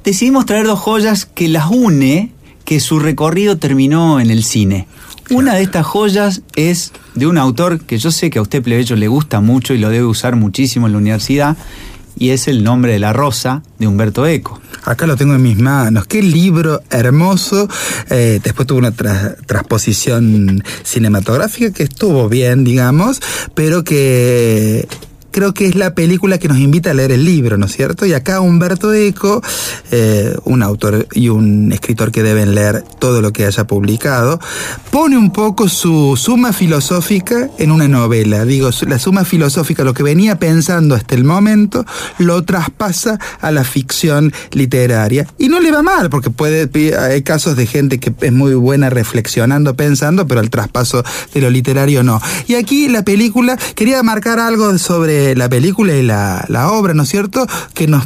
Decidimos 0.04 0.46
traer 0.46 0.66
dos 0.66 0.78
joyas 0.78 1.26
que 1.26 1.48
las 1.48 1.70
une, 1.70 2.32
que 2.64 2.80
su 2.80 2.98
recorrido 2.98 3.58
terminó 3.58 4.20
en 4.20 4.30
el 4.30 4.44
cine. 4.44 4.86
Una 5.30 5.54
de 5.54 5.62
estas 5.62 5.86
joyas 5.86 6.42
es 6.56 6.92
de 7.14 7.26
un 7.26 7.38
autor 7.38 7.80
que 7.80 7.98
yo 7.98 8.10
sé 8.10 8.30
que 8.30 8.38
a 8.38 8.42
usted, 8.42 8.62
plebeyo, 8.62 8.96
le 8.96 9.08
gusta 9.08 9.40
mucho 9.40 9.72
y 9.72 9.78
lo 9.78 9.88
debe 9.88 10.04
usar 10.04 10.36
muchísimo 10.36 10.86
en 10.86 10.92
la 10.92 10.98
universidad, 10.98 11.56
y 12.14 12.30
es 12.30 12.46
El 12.46 12.62
nombre 12.62 12.92
de 12.92 12.98
la 12.98 13.14
rosa 13.14 13.62
de 13.78 13.86
Humberto 13.86 14.26
Eco. 14.26 14.60
Acá 14.84 15.06
lo 15.06 15.16
tengo 15.16 15.34
en 15.34 15.42
mis 15.42 15.58
manos. 15.58 16.06
Qué 16.06 16.22
libro 16.22 16.82
hermoso. 16.90 17.68
Eh, 18.10 18.38
después 18.44 18.66
tuvo 18.66 18.78
una 18.78 18.92
tra- 18.92 19.36
transposición 19.46 20.62
cinematográfica 20.82 21.72
que 21.72 21.84
estuvo 21.84 22.28
bien, 22.28 22.64
digamos, 22.64 23.20
pero 23.54 23.82
que 23.82 24.86
creo 25.32 25.54
que 25.54 25.66
es 25.66 25.74
la 25.74 25.94
película 25.94 26.38
que 26.38 26.46
nos 26.46 26.58
invita 26.58 26.90
a 26.90 26.94
leer 26.94 27.10
el 27.10 27.24
libro, 27.24 27.56
¿no 27.56 27.66
es 27.66 27.72
cierto? 27.72 28.06
Y 28.06 28.12
acá 28.12 28.40
Humberto 28.40 28.92
Eco, 28.92 29.42
eh, 29.90 30.36
un 30.44 30.62
autor 30.62 31.08
y 31.12 31.28
un 31.28 31.72
escritor 31.72 32.12
que 32.12 32.22
deben 32.22 32.54
leer 32.54 32.84
todo 33.00 33.20
lo 33.20 33.32
que 33.32 33.46
haya 33.46 33.66
publicado, 33.66 34.38
pone 34.90 35.16
un 35.16 35.32
poco 35.32 35.68
su 35.68 36.16
suma 36.16 36.52
filosófica 36.52 37.50
en 37.58 37.72
una 37.72 37.88
novela. 37.88 38.44
Digo, 38.44 38.70
la 38.86 38.98
suma 38.98 39.24
filosófica, 39.24 39.82
lo 39.82 39.94
que 39.94 40.02
venía 40.02 40.38
pensando 40.38 40.94
hasta 40.94 41.14
el 41.14 41.24
momento, 41.24 41.84
lo 42.18 42.44
traspasa 42.44 43.18
a 43.40 43.50
la 43.50 43.64
ficción 43.64 44.32
literaria. 44.52 45.26
Y 45.38 45.48
no 45.48 45.60
le 45.60 45.72
va 45.72 45.82
mal, 45.82 46.10
porque 46.10 46.30
puede, 46.30 46.68
hay 46.96 47.22
casos 47.22 47.56
de 47.56 47.66
gente 47.66 47.98
que 47.98 48.12
es 48.20 48.32
muy 48.32 48.54
buena 48.54 48.90
reflexionando, 48.90 49.74
pensando, 49.74 50.26
pero 50.26 50.40
el 50.40 50.50
traspaso 50.50 51.02
de 51.32 51.40
lo 51.40 51.50
literario 51.50 52.02
no. 52.02 52.20
Y 52.46 52.54
aquí 52.54 52.88
la 52.88 53.02
película, 53.02 53.56
quería 53.74 54.02
marcar 54.02 54.38
algo 54.38 54.76
sobre 54.78 55.21
la 55.36 55.48
película 55.48 55.94
y 55.94 56.02
la, 56.02 56.44
la 56.48 56.70
obra, 56.72 56.94
¿no 56.94 57.02
es 57.04 57.08
cierto? 57.08 57.46
Que 57.74 57.86
nos 57.86 58.04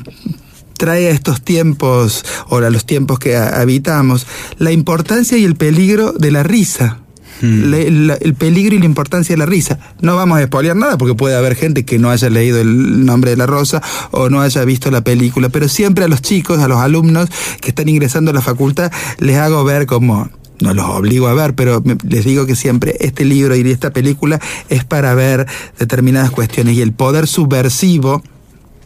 trae 0.79 1.09
a 1.09 1.11
estos 1.11 1.43
tiempos, 1.43 2.25
o 2.49 2.59
a 2.59 2.71
los 2.71 2.85
tiempos 2.85 3.19
que 3.19 3.37
ha- 3.37 3.61
habitamos, 3.61 4.27
la 4.59 4.73
importancia 4.73 5.39
y 5.39 5.45
el 5.45 5.55
peligro 5.57 6.13
de 6.13 6.31
la 6.31 6.43
risa. 6.43 6.99
Le- 7.43 7.91
la- 7.91 8.15
el 8.15 8.33
peligro 8.35 8.75
y 8.75 8.79
la 8.79 8.87
importancia 8.87 9.35
de 9.35 9.39
la 9.39 9.45
risa. 9.45 9.79
No 10.01 10.17
vamos 10.17 10.39
a 10.39 10.43
espolear 10.43 10.75
nada 10.75 10.97
porque 10.97 11.15
puede 11.15 11.37
haber 11.37 11.55
gente 11.55 11.85
que 11.85 11.99
no 11.99 12.09
haya 12.11 12.31
leído 12.31 12.59
el 12.63 13.05
nombre 13.05 13.31
de 13.33 13.37
la 13.37 13.45
rosa 13.45 13.83
o 14.11 14.31
no 14.31 14.41
haya 14.41 14.65
visto 14.65 14.91
la 14.91 15.03
película, 15.05 15.51
pero 15.51 15.69
siempre 15.69 16.05
a 16.07 16.09
los 16.09 16.23
chicos, 16.23 16.61
a 16.61 16.69
los 16.69 16.79
alumnos 16.81 17.29
que 17.61 17.69
están 17.69 17.91
ingresando 17.91 18.31
a 18.31 18.35
la 18.35 18.41
facultad, 18.41 18.91
les 19.19 19.37
hago 19.37 19.65
ver 19.65 19.85
como 19.85 20.31
no 20.61 20.75
los 20.75 20.87
obligo 20.87 21.29
a 21.29 21.35
ver, 21.35 21.55
pero 21.55 21.83
les 22.09 22.25
digo 22.25 22.47
que 22.47 22.57
siempre 22.57 22.97
este 23.01 23.25
libro 23.25 23.57
y 23.57 23.71
esta 23.71 23.91
película 23.91 24.41
es 24.69 24.85
para 24.85 25.15
ver 25.15 25.47
determinadas 25.79 26.31
cuestiones 26.31 26.77
y 26.77 26.83
el 26.83 26.93
poder 26.93 27.27
subversivo 27.27 28.23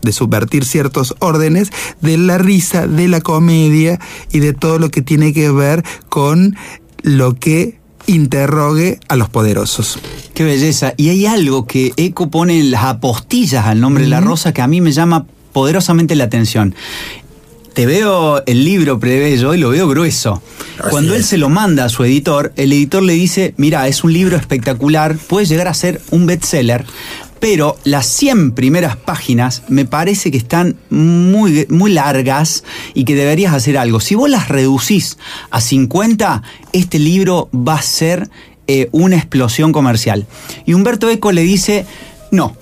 de 0.02 0.12
subvertir 0.12 0.64
ciertos 0.64 1.14
órdenes 1.18 1.70
de 2.00 2.16
la 2.18 2.38
risa, 2.38 2.86
de 2.86 3.08
la 3.08 3.20
comedia 3.20 4.00
y 4.32 4.40
de 4.40 4.52
todo 4.52 4.78
lo 4.78 4.90
que 4.90 5.02
tiene 5.02 5.32
que 5.32 5.50
ver 5.50 5.84
con 6.08 6.56
lo 7.02 7.34
que 7.34 7.78
interrogue 8.06 8.98
a 9.08 9.16
los 9.16 9.28
poderosos. 9.28 9.98
Qué 10.34 10.44
belleza. 10.44 10.94
Y 10.96 11.10
hay 11.10 11.26
algo 11.26 11.66
que 11.66 11.92
Eco 11.96 12.30
pone 12.30 12.58
en 12.58 12.70
las 12.70 12.84
apostillas 12.84 13.66
al 13.66 13.80
nombre 13.80 14.04
de 14.04 14.10
la 14.10 14.20
rosa 14.20 14.52
que 14.52 14.62
a 14.62 14.66
mí 14.66 14.80
me 14.80 14.92
llama 14.92 15.26
poderosamente 15.52 16.16
la 16.16 16.24
atención. 16.24 16.74
Te 17.74 17.86
veo 17.86 18.42
el 18.46 18.64
libro 18.64 18.98
plebeyo 18.98 19.54
y 19.54 19.58
lo 19.58 19.70
veo 19.70 19.88
grueso. 19.88 20.42
Así 20.78 20.90
Cuando 20.90 21.14
él 21.14 21.20
es. 21.20 21.26
se 21.26 21.38
lo 21.38 21.48
manda 21.48 21.84
a 21.84 21.88
su 21.88 22.04
editor, 22.04 22.52
el 22.56 22.72
editor 22.72 23.02
le 23.02 23.12
dice, 23.12 23.54
mira, 23.56 23.86
es 23.86 24.02
un 24.02 24.12
libro 24.12 24.36
espectacular, 24.36 25.16
puede 25.16 25.46
llegar 25.46 25.68
a 25.68 25.74
ser 25.74 26.00
un 26.10 26.26
bestseller, 26.26 26.84
pero 27.38 27.76
las 27.84 28.06
100 28.06 28.52
primeras 28.52 28.96
páginas 28.96 29.62
me 29.68 29.84
parece 29.84 30.30
que 30.30 30.36
están 30.36 30.76
muy, 30.90 31.66
muy 31.70 31.92
largas 31.92 32.64
y 32.92 33.04
que 33.04 33.14
deberías 33.14 33.54
hacer 33.54 33.78
algo. 33.78 34.00
Si 34.00 34.14
vos 34.14 34.28
las 34.28 34.48
reducís 34.48 35.16
a 35.50 35.60
50, 35.60 36.42
este 36.72 36.98
libro 36.98 37.48
va 37.54 37.76
a 37.76 37.82
ser 37.82 38.28
eh, 38.66 38.88
una 38.92 39.16
explosión 39.16 39.72
comercial. 39.72 40.26
Y 40.66 40.74
Humberto 40.74 41.08
Eco 41.08 41.32
le 41.32 41.42
dice, 41.42 41.86
no, 42.30 42.56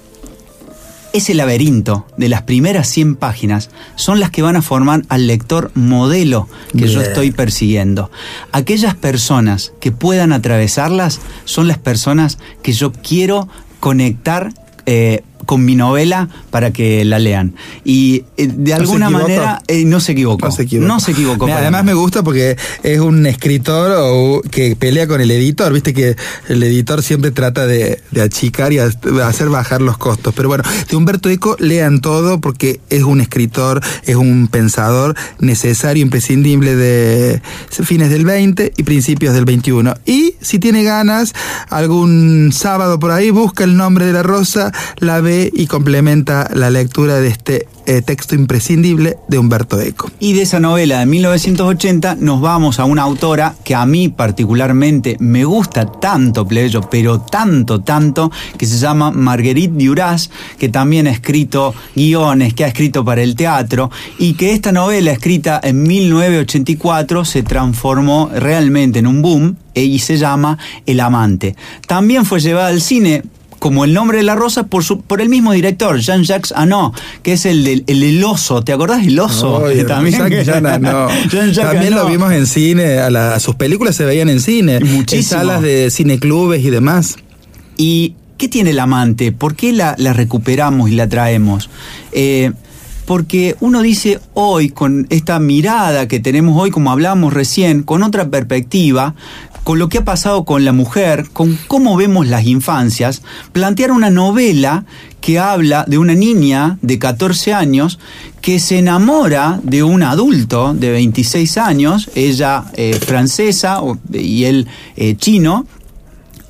ese 1.12 1.34
laberinto 1.34 2.06
de 2.16 2.28
las 2.28 2.42
primeras 2.42 2.88
100 2.88 3.16
páginas 3.16 3.70
son 3.96 4.20
las 4.20 4.30
que 4.30 4.42
van 4.42 4.56
a 4.56 4.62
formar 4.62 5.02
al 5.09 5.26
lector 5.26 5.70
modelo 5.74 6.48
que 6.76 6.88
yo 6.88 7.00
estoy 7.00 7.30
persiguiendo. 7.30 8.11
Aquellas 8.52 8.94
personas 8.94 9.72
que 9.80 9.92
puedan 9.92 10.32
atravesarlas 10.32 11.20
son 11.44 11.68
las 11.68 11.78
personas 11.78 12.38
que 12.62 12.72
yo 12.72 12.92
quiero 12.92 13.48
conectar 13.80 14.52
eh, 14.86 15.22
con 15.49 15.64
mi 15.64 15.76
novela 15.76 16.28
para 16.51 16.74
que 16.74 17.07
la 17.07 17.18
lean. 17.18 17.55
Y 17.82 18.24
eh, 18.36 18.51
de 18.55 18.74
alguna 18.74 19.09
manera 19.09 19.62
eh, 19.66 19.86
no 19.86 19.99
se 19.99 20.12
equivocó. 20.12 20.44
No 20.44 20.53
se 20.53 20.62
equivocó. 20.64 20.86
No 20.88 21.01
se 21.01 21.12
equivocó 21.12 21.46
Mira, 21.46 21.57
Además 21.57 21.72
nada. 21.72 21.82
me 21.84 21.94
gusta 21.94 22.22
porque 22.22 22.59
es 22.82 23.01
un 23.01 23.24
escritor 23.24 23.92
o- 23.99 24.42
que 24.51 24.76
pelea 24.76 25.07
con 25.07 25.22
el 25.22 25.30
editor. 25.30 25.72
Viste 25.72 25.94
que 25.94 26.16
el 26.49 26.62
editor 26.62 27.03
siempre 27.03 27.30
trata 27.30 27.66
de, 27.66 27.99
de 28.11 28.20
achicar 28.20 28.74
y 28.74 28.78
a- 28.78 28.90
hacer 29.26 29.49
bajar 29.49 29.80
los 29.80 29.96
costos. 29.96 30.34
Pero 30.36 30.51
bueno, 30.51 30.64
de 30.90 30.96
Humberto 30.96 31.30
Eco 31.30 31.57
lean 31.59 32.03
todo 32.03 32.42
porque 32.42 32.80
es 32.90 33.05
un 33.05 33.22
escritor, 33.22 33.80
es 34.05 34.16
un 34.16 34.49
pensador 34.49 35.14
necesario, 35.38 36.03
imprescindible 36.03 36.76
de 36.76 37.40
fines 37.70 38.11
del 38.11 38.26
20 38.26 38.74
y 38.76 38.82
principios 38.82 39.32
del 39.32 39.46
21. 39.46 39.94
Y 40.05 40.34
si 40.42 40.59
tiene 40.59 40.82
ganas, 40.84 41.32
algún 41.70 42.51
sábado 42.53 42.99
por 42.99 43.12
ahí, 43.12 43.30
busca 43.30 43.64
el 43.64 43.78
nombre 43.78 44.05
de 44.05 44.12
la 44.12 44.22
rosa, 44.22 44.72
la 44.99 45.22
ve 45.22 45.38
y 45.53 45.66
complementa 45.66 46.51
la 46.55 46.70
lectura 46.70 47.16
de 47.20 47.28
este 47.28 47.68
eh, 47.86 48.03
texto 48.03 48.34
imprescindible 48.34 49.16
de 49.28 49.39
Humberto 49.39 49.80
Eco. 49.80 50.11
Y 50.20 50.34
de 50.34 50.43
esa 50.43 50.61
novela 50.61 50.99
de 50.99 51.07
1980 51.07 52.16
nos 52.16 52.41
vamos 52.41 52.78
a 52.78 52.84
una 52.84 53.03
autora 53.03 53.55
que 53.64 53.74
a 53.74 53.86
mí 53.86 54.09
particularmente 54.09 55.16
me 55.20 55.45
gusta 55.45 55.86
tanto, 55.86 56.47
plebeyo, 56.47 56.82
pero 56.91 57.20
tanto, 57.20 57.80
tanto, 57.80 58.30
que 58.59 58.66
se 58.66 58.78
llama 58.78 59.11
Marguerite 59.11 59.84
Duras, 59.84 60.30
que 60.59 60.68
también 60.68 61.07
ha 61.07 61.11
escrito 61.11 61.74
guiones, 61.95 62.53
que 62.53 62.64
ha 62.64 62.68
escrito 62.68 63.05
para 63.05 63.22
el 63.22 63.36
teatro, 63.36 63.91
y 64.18 64.34
que 64.34 64.53
esta 64.53 64.72
novela 64.72 65.12
escrita 65.12 65.61
en 65.62 65.82
1984 65.82 67.24
se 67.24 67.43
transformó 67.43 68.30
realmente 68.34 68.99
en 68.99 69.07
un 69.07 69.22
boom 69.22 69.57
eh, 69.74 69.84
y 69.84 69.99
se 70.01 70.18
llama 70.18 70.59
El 70.84 71.01
amante. 71.01 71.57
También 71.86 72.24
fue 72.24 72.41
llevada 72.41 72.68
al 72.68 72.80
cine 72.80 73.22
como 73.59 73.84
el 73.84 73.92
nombre 73.92 74.18
de 74.18 74.24
la 74.24 74.34
rosa 74.34 74.64
por, 74.66 74.84
su, 74.84 75.00
por 75.00 75.20
el 75.20 75.28
mismo 75.28 75.52
director, 75.52 75.98
Jean-Jacques 75.98 76.52
Annaud, 76.52 76.92
que 77.22 77.32
es 77.32 77.44
el 77.46 77.64
del 77.64 77.84
el, 77.86 78.22
oso. 78.24 78.62
¿Te 78.62 78.72
acordás 78.72 79.04
del 79.04 79.18
oso? 79.18 79.61
No. 79.61 79.68
Jean-Jacques 81.30 81.56
También 81.56 81.94
lo 81.94 82.06
vimos 82.06 82.32
en 82.32 82.46
cine, 82.46 82.98
a, 82.98 83.11
la- 83.11 83.34
a 83.34 83.40
sus 83.40 83.54
películas 83.56 83.96
se 83.96 84.04
veían 84.04 84.28
en 84.28 84.40
cine, 84.40 84.76
en 84.76 84.92
Muchísimo. 84.92 85.40
salas 85.40 85.62
de 85.62 85.90
cineclubes 85.90 86.64
y 86.64 86.70
demás. 86.70 87.16
¿Y 87.76 88.14
qué 88.36 88.48
tiene 88.48 88.70
el 88.70 88.78
amante? 88.80 89.32
¿Por 89.32 89.54
qué 89.56 89.72
la, 89.72 89.94
la 89.98 90.12
recuperamos 90.12 90.90
y 90.90 90.94
la 90.94 91.09
traemos? 91.09 91.68
Eh, 92.12 92.52
porque 93.06 93.56
uno 93.61 93.80
dice 93.80 94.20
hoy, 94.34 94.68
con 94.68 95.06
esta 95.09 95.38
mirada 95.38 96.06
que 96.09 96.20
tenemos 96.20 96.61
hoy, 96.61 96.70
como 96.70 96.90
hablábamos 96.92 97.32
recién, 97.32 97.82
con 97.82 98.02
otra 98.02 98.28
perspectiva, 98.28 99.14
con 99.68 99.78
lo 99.78 99.90
que 99.90 99.98
ha 99.98 100.04
pasado 100.06 100.46
con 100.46 100.64
la 100.64 100.72
mujer, 100.72 101.28
con 101.30 101.58
cómo 101.68 101.94
vemos 101.94 102.26
las 102.26 102.46
infancias, 102.46 103.20
plantear 103.52 103.90
una 103.90 104.08
novela 104.08 104.86
que 105.20 105.38
habla 105.38 105.84
de 105.86 105.98
una 105.98 106.14
niña 106.14 106.78
de 106.80 106.98
14 106.98 107.52
años 107.52 107.98
que 108.40 108.60
se 108.60 108.78
enamora 108.78 109.60
de 109.62 109.82
un 109.82 110.02
adulto 110.02 110.72
de 110.72 110.90
26 110.92 111.58
años, 111.58 112.10
ella 112.14 112.64
eh, 112.76 112.94
francesa 112.94 113.82
y 114.10 114.44
él 114.44 114.68
eh, 114.96 115.16
chino, 115.18 115.66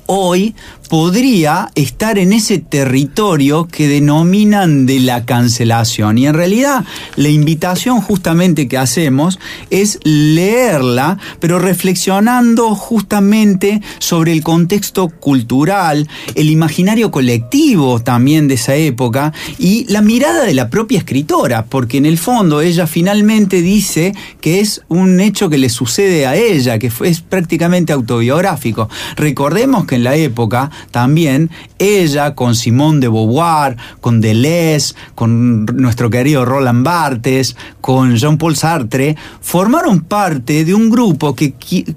hoy 0.05 0.55
podría 0.89 1.69
estar 1.75 2.17
en 2.17 2.33
ese 2.33 2.57
territorio 2.57 3.67
que 3.67 3.87
denominan 3.87 4.87
de 4.87 4.99
la 4.99 5.23
cancelación. 5.23 6.17
Y 6.17 6.25
en 6.25 6.33
realidad 6.33 6.83
la 7.15 7.29
invitación 7.29 8.01
justamente 8.01 8.67
que 8.67 8.77
hacemos 8.77 9.39
es 9.69 9.99
leerla, 10.03 11.19
pero 11.39 11.59
reflexionando 11.59 12.75
justamente 12.75 13.81
sobre 13.99 14.33
el 14.33 14.43
contexto 14.43 15.09
cultural, 15.09 16.09
el 16.33 16.49
imaginario 16.49 17.11
colectivo 17.11 17.99
también 17.99 18.47
de 18.47 18.55
esa 18.55 18.75
época 18.75 19.31
y 19.59 19.85
la 19.89 20.01
mirada 20.01 20.43
de 20.43 20.55
la 20.55 20.69
propia 20.69 20.97
escritora, 20.97 21.65
porque 21.65 21.97
en 21.97 22.07
el 22.07 22.17
fondo 22.17 22.61
ella 22.61 22.87
finalmente 22.87 23.61
dice 23.61 24.13
que 24.41 24.59
es 24.59 24.81
un 24.87 25.19
hecho 25.19 25.49
que 25.49 25.59
le 25.59 25.69
sucede 25.69 26.25
a 26.25 26.35
ella, 26.35 26.79
que 26.79 26.91
es 27.03 27.21
prácticamente 27.21 27.93
autobiográfico. 27.93 28.89
Recordemos 29.15 29.85
que 29.85 29.95
en 29.95 30.03
la 30.03 30.15
época 30.15 30.71
también 30.91 31.49
ella 31.77 32.35
con 32.35 32.55
Simón 32.55 32.99
de 32.99 33.07
Beauvoir, 33.07 33.77
con 34.01 34.21
Deleuze, 34.21 34.95
con 35.15 35.65
nuestro 35.65 36.09
querido 36.09 36.45
Roland 36.45 36.83
Barthes, 36.83 37.55
con 37.81 38.15
Jean-Paul 38.15 38.55
Sartre, 38.55 39.15
formaron 39.41 40.01
parte 40.01 40.65
de 40.65 40.73
un 40.73 40.89
grupo 40.89 41.35
que 41.35 41.53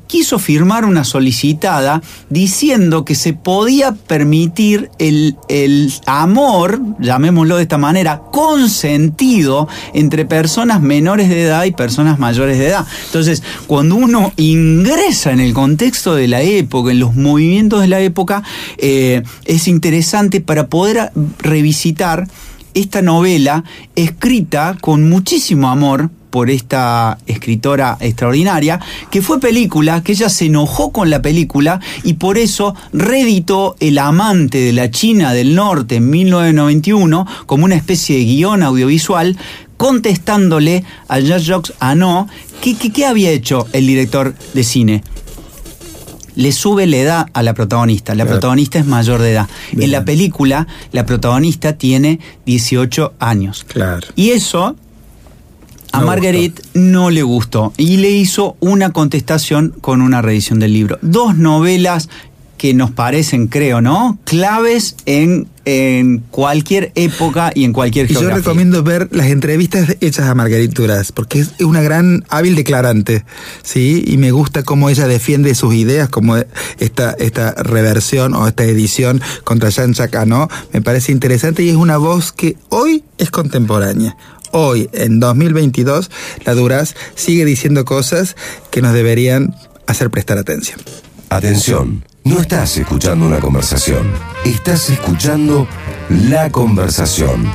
quiso 0.07 0.39
firmar 0.39 0.85
una 0.85 1.05
solicitada 1.05 2.03
diciendo 2.31 3.05
que 3.05 3.15
se 3.15 3.33
podía 3.33 3.93
permitir 3.93 4.91
el, 4.99 5.37
el 5.49 5.93
amor, 6.07 6.81
llamémoslo 7.01 7.57
de 7.57 7.63
esta 7.63 7.79
manera, 7.79 8.23
consentido 8.31 9.69
entre 9.95 10.25
personas 10.25 10.81
menores 10.81 11.29
de 11.29 11.43
edad 11.43 11.65
y 11.65 11.73
personas 11.73 12.19
mayores 12.19 12.59
de 12.59 12.69
edad. 12.69 12.87
Entonces, 13.07 13.43
cuando 13.67 13.97
uno 13.97 14.33
ingresa 14.37 15.33
en 15.33 15.41
el 15.41 15.53
contexto 15.53 16.15
de 16.15 16.29
la 16.29 16.43
época, 16.43 16.91
en 16.91 17.01
los 17.01 17.15
movimientos 17.15 17.81
de 17.81 17.89
la 17.89 18.01
época, 18.01 18.43
eh, 18.79 19.23
es 19.45 19.69
interesante 19.69 20.41
para 20.41 20.69
poder 20.69 21.13
revisitar 21.39 22.27
esta 22.75 23.03
novela 23.03 23.65
escrita 23.95 24.77
con 24.81 25.09
muchísimo 25.09 25.69
amor 25.69 26.11
por 26.33 26.49
esta 26.49 27.19
escritora 27.27 27.99
extraordinaria, 28.01 28.81
que 29.11 29.21
fue 29.21 29.39
película, 29.39 30.03
que 30.03 30.13
ella 30.13 30.31
se 30.31 30.47
enojó 30.47 30.91
con 30.91 31.11
la 31.11 31.21
película 31.21 31.79
y 32.05 32.15
por 32.15 32.39
eso 32.39 32.75
reeditó 32.95 33.77
El 33.81 33.99
amante 33.99 34.57
de 34.57 34.73
la 34.73 34.91
China 34.91 35.35
del 35.35 35.55
Norte 35.55 35.97
en 35.97 36.09
1991 36.09 37.27
como 37.45 37.67
una 37.67 37.75
especie 37.75 38.17
de 38.17 38.25
guion 38.25 38.63
audiovisual 38.63 39.37
contestándole 39.77 40.85
a 41.07 41.21
Jacques 41.21 41.75
Ano 41.81 42.29
¿qué, 42.63 42.77
qué 42.77 43.05
había 43.05 43.31
hecho 43.31 43.67
el 43.75 43.87
director 43.87 44.35
de 44.55 44.65
cine 44.65 45.05
le 46.37 46.53
sube 46.53 46.87
la 46.87 46.97
edad 46.97 47.27
a 47.33 47.43
la 47.43 47.55
protagonista. 47.55 48.15
La 48.15 48.27
protagonista 48.27 48.79
es 48.79 48.87
mayor 48.87 49.21
de 49.21 49.33
edad. 49.33 49.49
En 49.73 49.91
la 49.91 50.05
película, 50.05 50.67
la 50.93 51.07
protagonista 51.07 51.75
tiene 51.75 52.21
18 52.47 53.15
años. 53.19 53.65
Claro. 53.65 54.07
Y 54.17 54.31
eso 54.31 54.77
a 55.93 56.01
Marguerite 56.01 56.63
no 56.75 57.11
le 57.11 57.23
gustó 57.23 57.73
y 57.77 57.99
le 57.99 58.11
hizo 58.11 58.57
una 58.61 58.93
contestación 58.93 59.75
con 59.81 60.01
una 60.01 60.23
reedición 60.23 60.59
del 60.59 60.73
libro. 60.73 60.99
Dos 61.03 61.37
novelas 61.37 62.09
que 62.63 62.75
nos 62.75 62.93
parecen, 62.93 63.49
creo, 63.49 63.81
¿no? 63.81 64.21
Claves 64.23 64.95
en, 65.05 65.49
en 65.65 66.21
cualquier 66.21 66.93
época 66.95 67.51
y 67.57 67.65
en 67.65 67.73
cualquier 67.73 68.09
y 68.09 68.15
Yo 68.15 68.31
recomiendo 68.31 68.85
ver 68.85 69.09
las 69.11 69.27
entrevistas 69.27 69.97
hechas 70.01 70.29
a 70.29 70.37
Marguerite 70.37 70.81
Duras, 70.81 71.11
porque 71.11 71.41
es 71.41 71.55
una 71.59 71.83
gran 71.83 72.25
hábil 72.29 72.55
declarante, 72.55 73.25
¿sí? 73.65 74.05
Y 74.07 74.17
me 74.17 74.31
gusta 74.31 74.63
cómo 74.63 74.91
ella 74.91 75.09
defiende 75.09 75.57
sus 75.57 75.75
ideas, 75.75 76.09
como 76.09 76.37
esta, 76.79 77.17
esta 77.19 77.51
reversión 77.55 78.33
o 78.33 78.47
esta 78.47 78.63
edición 78.63 79.21
contra 79.43 79.71
Jean 79.71 79.95
Jacques 79.95 80.29
me 80.73 80.83
parece 80.83 81.11
interesante 81.11 81.65
y 81.65 81.71
es 81.71 81.75
una 81.75 81.97
voz 81.97 82.31
que 82.31 82.57
hoy 82.69 83.03
es 83.19 83.33
contemporánea 83.33 84.17
hoy, 84.53 84.89
en 84.93 85.19
2022, 85.19 86.11
la 86.45 86.55
Duras 86.55 86.95
sigue 87.17 87.45
diciendo 87.45 87.85
cosas 87.85 88.37
que 88.71 88.83
nos 88.83 88.93
deberían 88.93 89.57
hacer 89.89 90.11
prestar 90.11 90.39
atención. 90.39 90.79
Atención. 91.29 92.05
No 92.25 92.39
estás 92.41 92.77
escuchando 92.77 93.27
una 93.27 93.41
conversación, 93.41 94.09
estás 94.45 94.91
escuchando 94.91 95.67
la 96.09 96.51
conversación. 96.51 97.51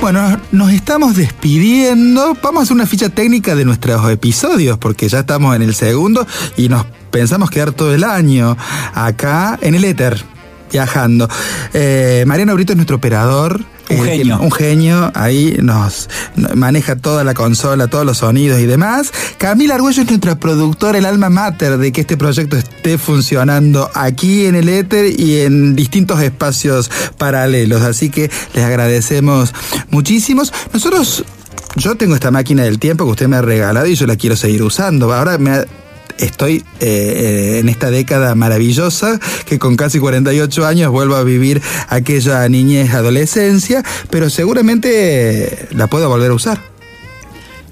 Bueno, 0.00 0.40
nos 0.52 0.72
estamos 0.72 1.16
despidiendo. 1.16 2.36
Vamos 2.40 2.60
a 2.60 2.62
hacer 2.62 2.74
una 2.76 2.86
ficha 2.86 3.08
técnica 3.08 3.56
de 3.56 3.64
nuestros 3.64 4.08
episodios, 4.08 4.78
porque 4.78 5.08
ya 5.08 5.20
estamos 5.20 5.56
en 5.56 5.62
el 5.62 5.74
segundo 5.74 6.24
y 6.56 6.68
nos 6.68 6.86
pensamos 7.10 7.50
quedar 7.50 7.72
todo 7.72 7.92
el 7.92 8.04
año 8.04 8.56
acá 8.94 9.58
en 9.62 9.74
el 9.74 9.84
éter, 9.84 10.22
viajando. 10.70 11.28
Eh, 11.74 12.22
Mariano 12.24 12.54
Brito 12.54 12.72
es 12.72 12.76
nuestro 12.76 12.96
operador. 12.98 13.64
Un 13.90 14.04
genio. 14.04 14.38
Un 14.40 14.52
genio, 14.52 15.10
ahí 15.14 15.56
nos 15.60 16.08
maneja 16.54 16.96
toda 16.96 17.24
la 17.24 17.34
consola, 17.34 17.88
todos 17.88 18.06
los 18.06 18.18
sonidos 18.18 18.60
y 18.60 18.66
demás. 18.66 19.12
Camila 19.38 19.74
Arguello 19.74 20.02
es 20.02 20.08
nuestra 20.08 20.38
productora, 20.38 20.98
el 20.98 21.04
alma 21.04 21.30
mater 21.30 21.78
de 21.78 21.92
que 21.92 22.02
este 22.02 22.16
proyecto 22.16 22.56
esté 22.56 22.98
funcionando 22.98 23.90
aquí 23.94 24.46
en 24.46 24.54
el 24.54 24.68
éter 24.68 25.18
y 25.18 25.40
en 25.40 25.74
distintos 25.74 26.22
espacios 26.22 26.90
paralelos. 27.18 27.82
Así 27.82 28.10
que 28.10 28.30
les 28.54 28.64
agradecemos 28.64 29.52
muchísimos. 29.90 30.52
Nosotros 30.72 31.24
yo 31.76 31.94
tengo 31.96 32.14
esta 32.14 32.30
máquina 32.30 32.64
del 32.64 32.78
tiempo 32.78 33.04
que 33.04 33.10
usted 33.12 33.28
me 33.28 33.36
ha 33.36 33.42
regalado 33.42 33.86
y 33.86 33.94
yo 33.94 34.06
la 34.06 34.16
quiero 34.16 34.36
seguir 34.36 34.62
usando. 34.62 35.12
Ahora 35.12 35.38
me 35.38 35.64
estoy 36.18 36.64
eh, 36.80 36.86
eh, 36.86 37.58
en 37.60 37.68
esta 37.68 37.90
década 37.90 38.34
maravillosa 38.34 39.18
que 39.46 39.58
con 39.58 39.76
casi 39.76 39.98
48 39.98 40.66
años 40.66 40.90
vuelvo 40.90 41.16
a 41.16 41.24
vivir 41.24 41.60
aquella 41.88 42.48
niñez, 42.48 42.94
adolescencia, 42.94 43.82
pero 44.10 44.30
seguramente 44.30 45.68
la 45.72 45.86
puedo 45.86 46.08
volver 46.08 46.30
a 46.30 46.34
usar 46.34 46.71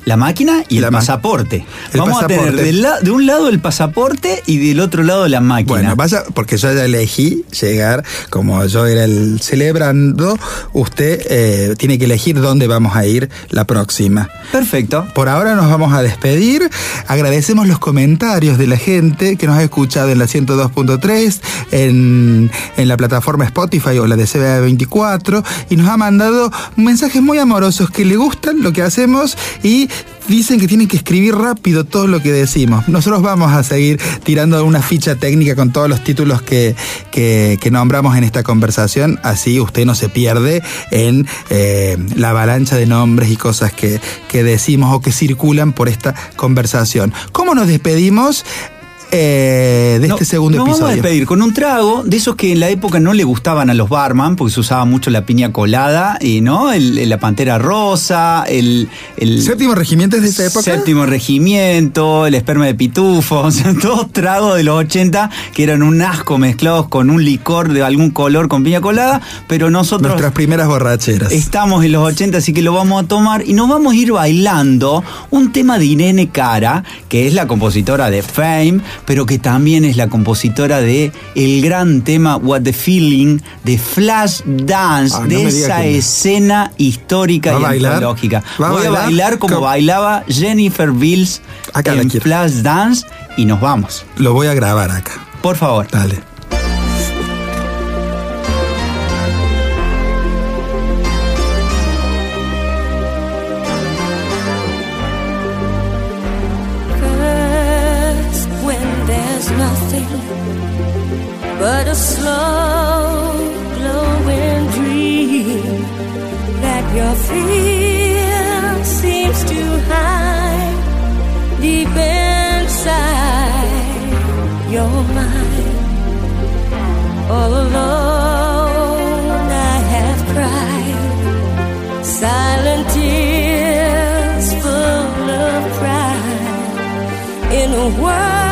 la 0.05 0.17
máquina 0.17 0.65
y 0.69 0.79
el 0.79 0.89
pasaporte. 0.89 1.65
Vamos 1.95 2.23
a 2.23 2.27
tener 2.27 2.55
de, 2.55 3.11
un 3.11 3.27
lado 3.27 3.49
el 3.49 3.61
pasaporte 3.61 4.43
y 4.47 4.59
del 4.59 4.81
otro 4.81 5.03
lado 5.03 5.29
la 5.29 5.41
máquina. 5.41 5.75
Bueno, 5.75 5.97
vaya, 5.97 6.25
porque 6.35 6.57
yo 6.57 6.73
ya 6.73 6.85
elegí 6.85 7.45
llegar, 7.61 8.05
como 8.31 8.65
yo 8.67 8.87
era 8.87 9.05
el 9.05 9.41
celebrando, 9.41 10.39
usted 10.73 11.21
eh, 11.29 11.75
tiene 11.77 11.99
que 11.99 12.07
elegir 12.07 12.41
dónde 12.41 12.67
vamos 12.67 12.97
a 12.97 13.07
ir 13.07 13.29
la 13.51 13.65
próxima. 13.65 14.29
Perfecto. 14.53 15.07
Por 15.15 15.29
ahora 15.29 15.55
nos 15.55 15.69
vamos 15.71 15.93
a 15.93 16.03
despedir. 16.03 16.69
Agradecemos 17.07 17.67
los 17.67 17.79
comentarios 17.79 18.59
de 18.59 18.67
la 18.67 18.77
gente 18.77 19.37
que 19.37 19.47
nos 19.47 19.57
ha 19.57 19.63
escuchado 19.63 20.11
en 20.11 20.19
la 20.19 20.25
102.3, 20.25 21.41
en, 21.73 22.51
en 22.77 22.89
la 22.89 22.97
plataforma 22.97 23.45
Spotify 23.45 23.99
o 23.99 24.07
la 24.07 24.17
de 24.17 24.25
CBA24 24.25 25.45
y 25.69 25.77
nos 25.77 25.89
ha 25.89 25.97
mandado 25.97 26.51
mensajes 26.77 27.23
muy 27.23 27.39
amorosos 27.39 27.91
que 27.91 28.05
le 28.05 28.17
gustan 28.17 28.63
lo 28.63 28.73
que 28.73 28.83
hacemos 28.83 29.37
y 29.63 29.90
dicen 30.29 30.61
que 30.61 30.69
tienen 30.69 30.89
que 30.89 30.97
escribir 30.97 31.35
rápido 31.35 31.85
todo 31.85 32.07
lo 32.07 32.23
que 32.23 32.33
decimos. 32.33 32.89
Nosotros 32.89 33.23
vamos 33.23 33.53
a 33.53 33.63
seguir 33.63 34.01
tirando 34.23 34.65
una 34.65 34.83
ficha 34.83 35.17
técnica 35.17 35.57
con 35.57 35.73
todos 35.73 35.89
los 35.89 36.03
títulos 36.05 36.43
que, 36.43 36.75
que, 37.11 37.71
nombramos 37.71 38.17
en 38.17 38.25
esta 38.25 38.43
conversación, 38.43 39.21
así 39.23 39.61
usted 39.61 39.85
no 39.87 39.95
se 39.95 40.09
pierde 40.09 40.63
en 40.91 41.27
eh, 41.51 41.97
la 42.17 42.31
avalancha 42.31 42.77
de 42.77 42.87
nombres 42.87 43.31
y 43.31 43.37
cosas 43.37 43.73
que, 43.73 44.01
que 44.29 44.43
decimos 44.43 44.95
o 44.95 45.01
que 45.01 45.13
circulan 45.13 45.73
por 45.73 45.89
esta 45.89 46.15
conversación. 46.37 47.13
¿Cómo 47.33 47.55
nos 47.55 47.69
despedimos? 47.69 48.45
Eh, 49.13 49.99
de 50.01 50.07
este 50.07 50.25
segundo 50.25 50.59
episodio. 50.59 50.83
Vamos 50.83 50.91
a 50.91 50.95
despedir 50.95 51.27
con 51.27 51.43
un 51.43 51.53
trago 51.53 52.03
de 52.05 52.17
esos 52.17 52.37
que 52.37 52.53
en 52.53 52.61
la 52.61 52.69
época 52.69 53.01
no 53.01 53.13
le 53.13 53.25
gustaban 53.25 53.69
a 53.69 53.75
los 53.75 53.89
barman, 53.89 54.37
porque 54.37 54.55
se 54.55 54.61
usaba 54.61 54.85
mucho 54.85 55.11
la 55.11 55.27
piña 55.27 55.53
colada, 55.53 56.19
y 56.21 56.41
¿no? 56.41 56.71
la 56.73 57.19
pantera 57.19 57.59
rosa, 57.59 58.45
el, 58.49 58.89
el. 59.17 59.43
¿Séptimo 59.43 59.75
regimiento 59.75 60.17
es 60.17 60.23
de 60.23 60.29
esa 60.29 60.47
época? 60.47 60.63
Séptimo 60.63 61.07
regimiento, 61.07 62.27
el 62.27 62.35
esperma 62.35 62.67
de 62.67 62.75
pitufo, 62.75 63.41
o 63.41 63.51
sea, 63.51 63.75
todos 63.75 64.13
tragos 64.13 64.57
de 64.57 64.63
los 64.63 64.77
80 64.77 65.31
que 65.55 65.65
eran 65.65 65.83
un 65.83 66.01
asco 66.03 66.39
mezclados 66.39 66.89
con 66.89 67.11
un 67.11 67.25
licor 67.25 67.73
de 67.73 67.83
algún 67.83 68.11
color 68.11 68.49
con 68.49 68.63
piña 68.63 68.81
colada, 68.81 69.21
pero 69.49 69.71
nosotros. 69.71 70.11
Nuestras 70.11 70.33
primeras 70.33 70.69
borracheras. 70.69 71.33
Estamos 71.33 71.85
en 71.85 71.93
los 71.93 72.07
80, 72.07 72.39
así 72.39 72.53
que 72.53 72.63
lo 72.63 72.73
vamos 72.73 73.03
a 73.03 73.09
tomar 73.09 73.47
y 73.47 73.55
nos 73.55 73.69
vamos 73.69 73.93
a 73.93 73.97
ir 73.97 74.13
bailando 74.13 75.03
un 75.31 75.53
tema 75.53 75.79
de 75.79 75.87
Irene 75.87 76.29
Cara, 76.29 76.85
que 77.09 77.27
es 77.27 77.35
la 77.35 77.47
compositora 77.47 78.11
de 78.11 78.23
Fame 78.23 78.81
pero 79.05 79.27
que 79.27 79.39
también 79.39 79.85
es 79.85 79.97
la 79.97 80.09
compositora 80.09 80.81
de 80.81 81.13
el 81.35 81.63
gran 81.63 82.03
tema 82.03 82.37
What 82.37 82.63
the 82.63 82.73
Feeling 82.73 83.39
de 83.65 83.79
Flash 83.79 84.43
Dance, 84.45 85.17
ah, 85.19 85.27
de 85.27 85.47
esa 85.47 85.85
escena 85.85 86.73
histórica 86.77 87.59
y 87.59 87.65
antológica. 87.65 88.43
Voy 88.59 88.87
a 88.87 88.91
bailar 88.91 89.39
como 89.39 89.61
bailaba 89.61 90.25
Jennifer 90.29 90.91
Bills 90.91 91.43
en 91.85 92.11
Flash 92.11 92.63
Dance 92.63 93.07
y 93.37 93.45
nos 93.45 93.61
vamos. 93.61 94.05
Lo 94.17 94.33
voy 94.33 94.47
a 94.47 94.55
grabar 94.55 94.91
acá. 94.91 95.13
Por 95.43 95.57
favor. 95.57 95.87
Dale. 95.91 96.30
Your 124.81 125.03
mind. 125.19 125.77
All 127.37 127.53
alone, 127.65 129.47
I 129.73 129.79
have 129.95 130.21
cried 130.33 132.05
silent 132.21 132.85
tears 132.97 134.47
full 134.63 135.27
of 135.47 135.63
pride 135.81 137.53
in 137.61 137.69
a 137.85 137.87
world 138.03 138.50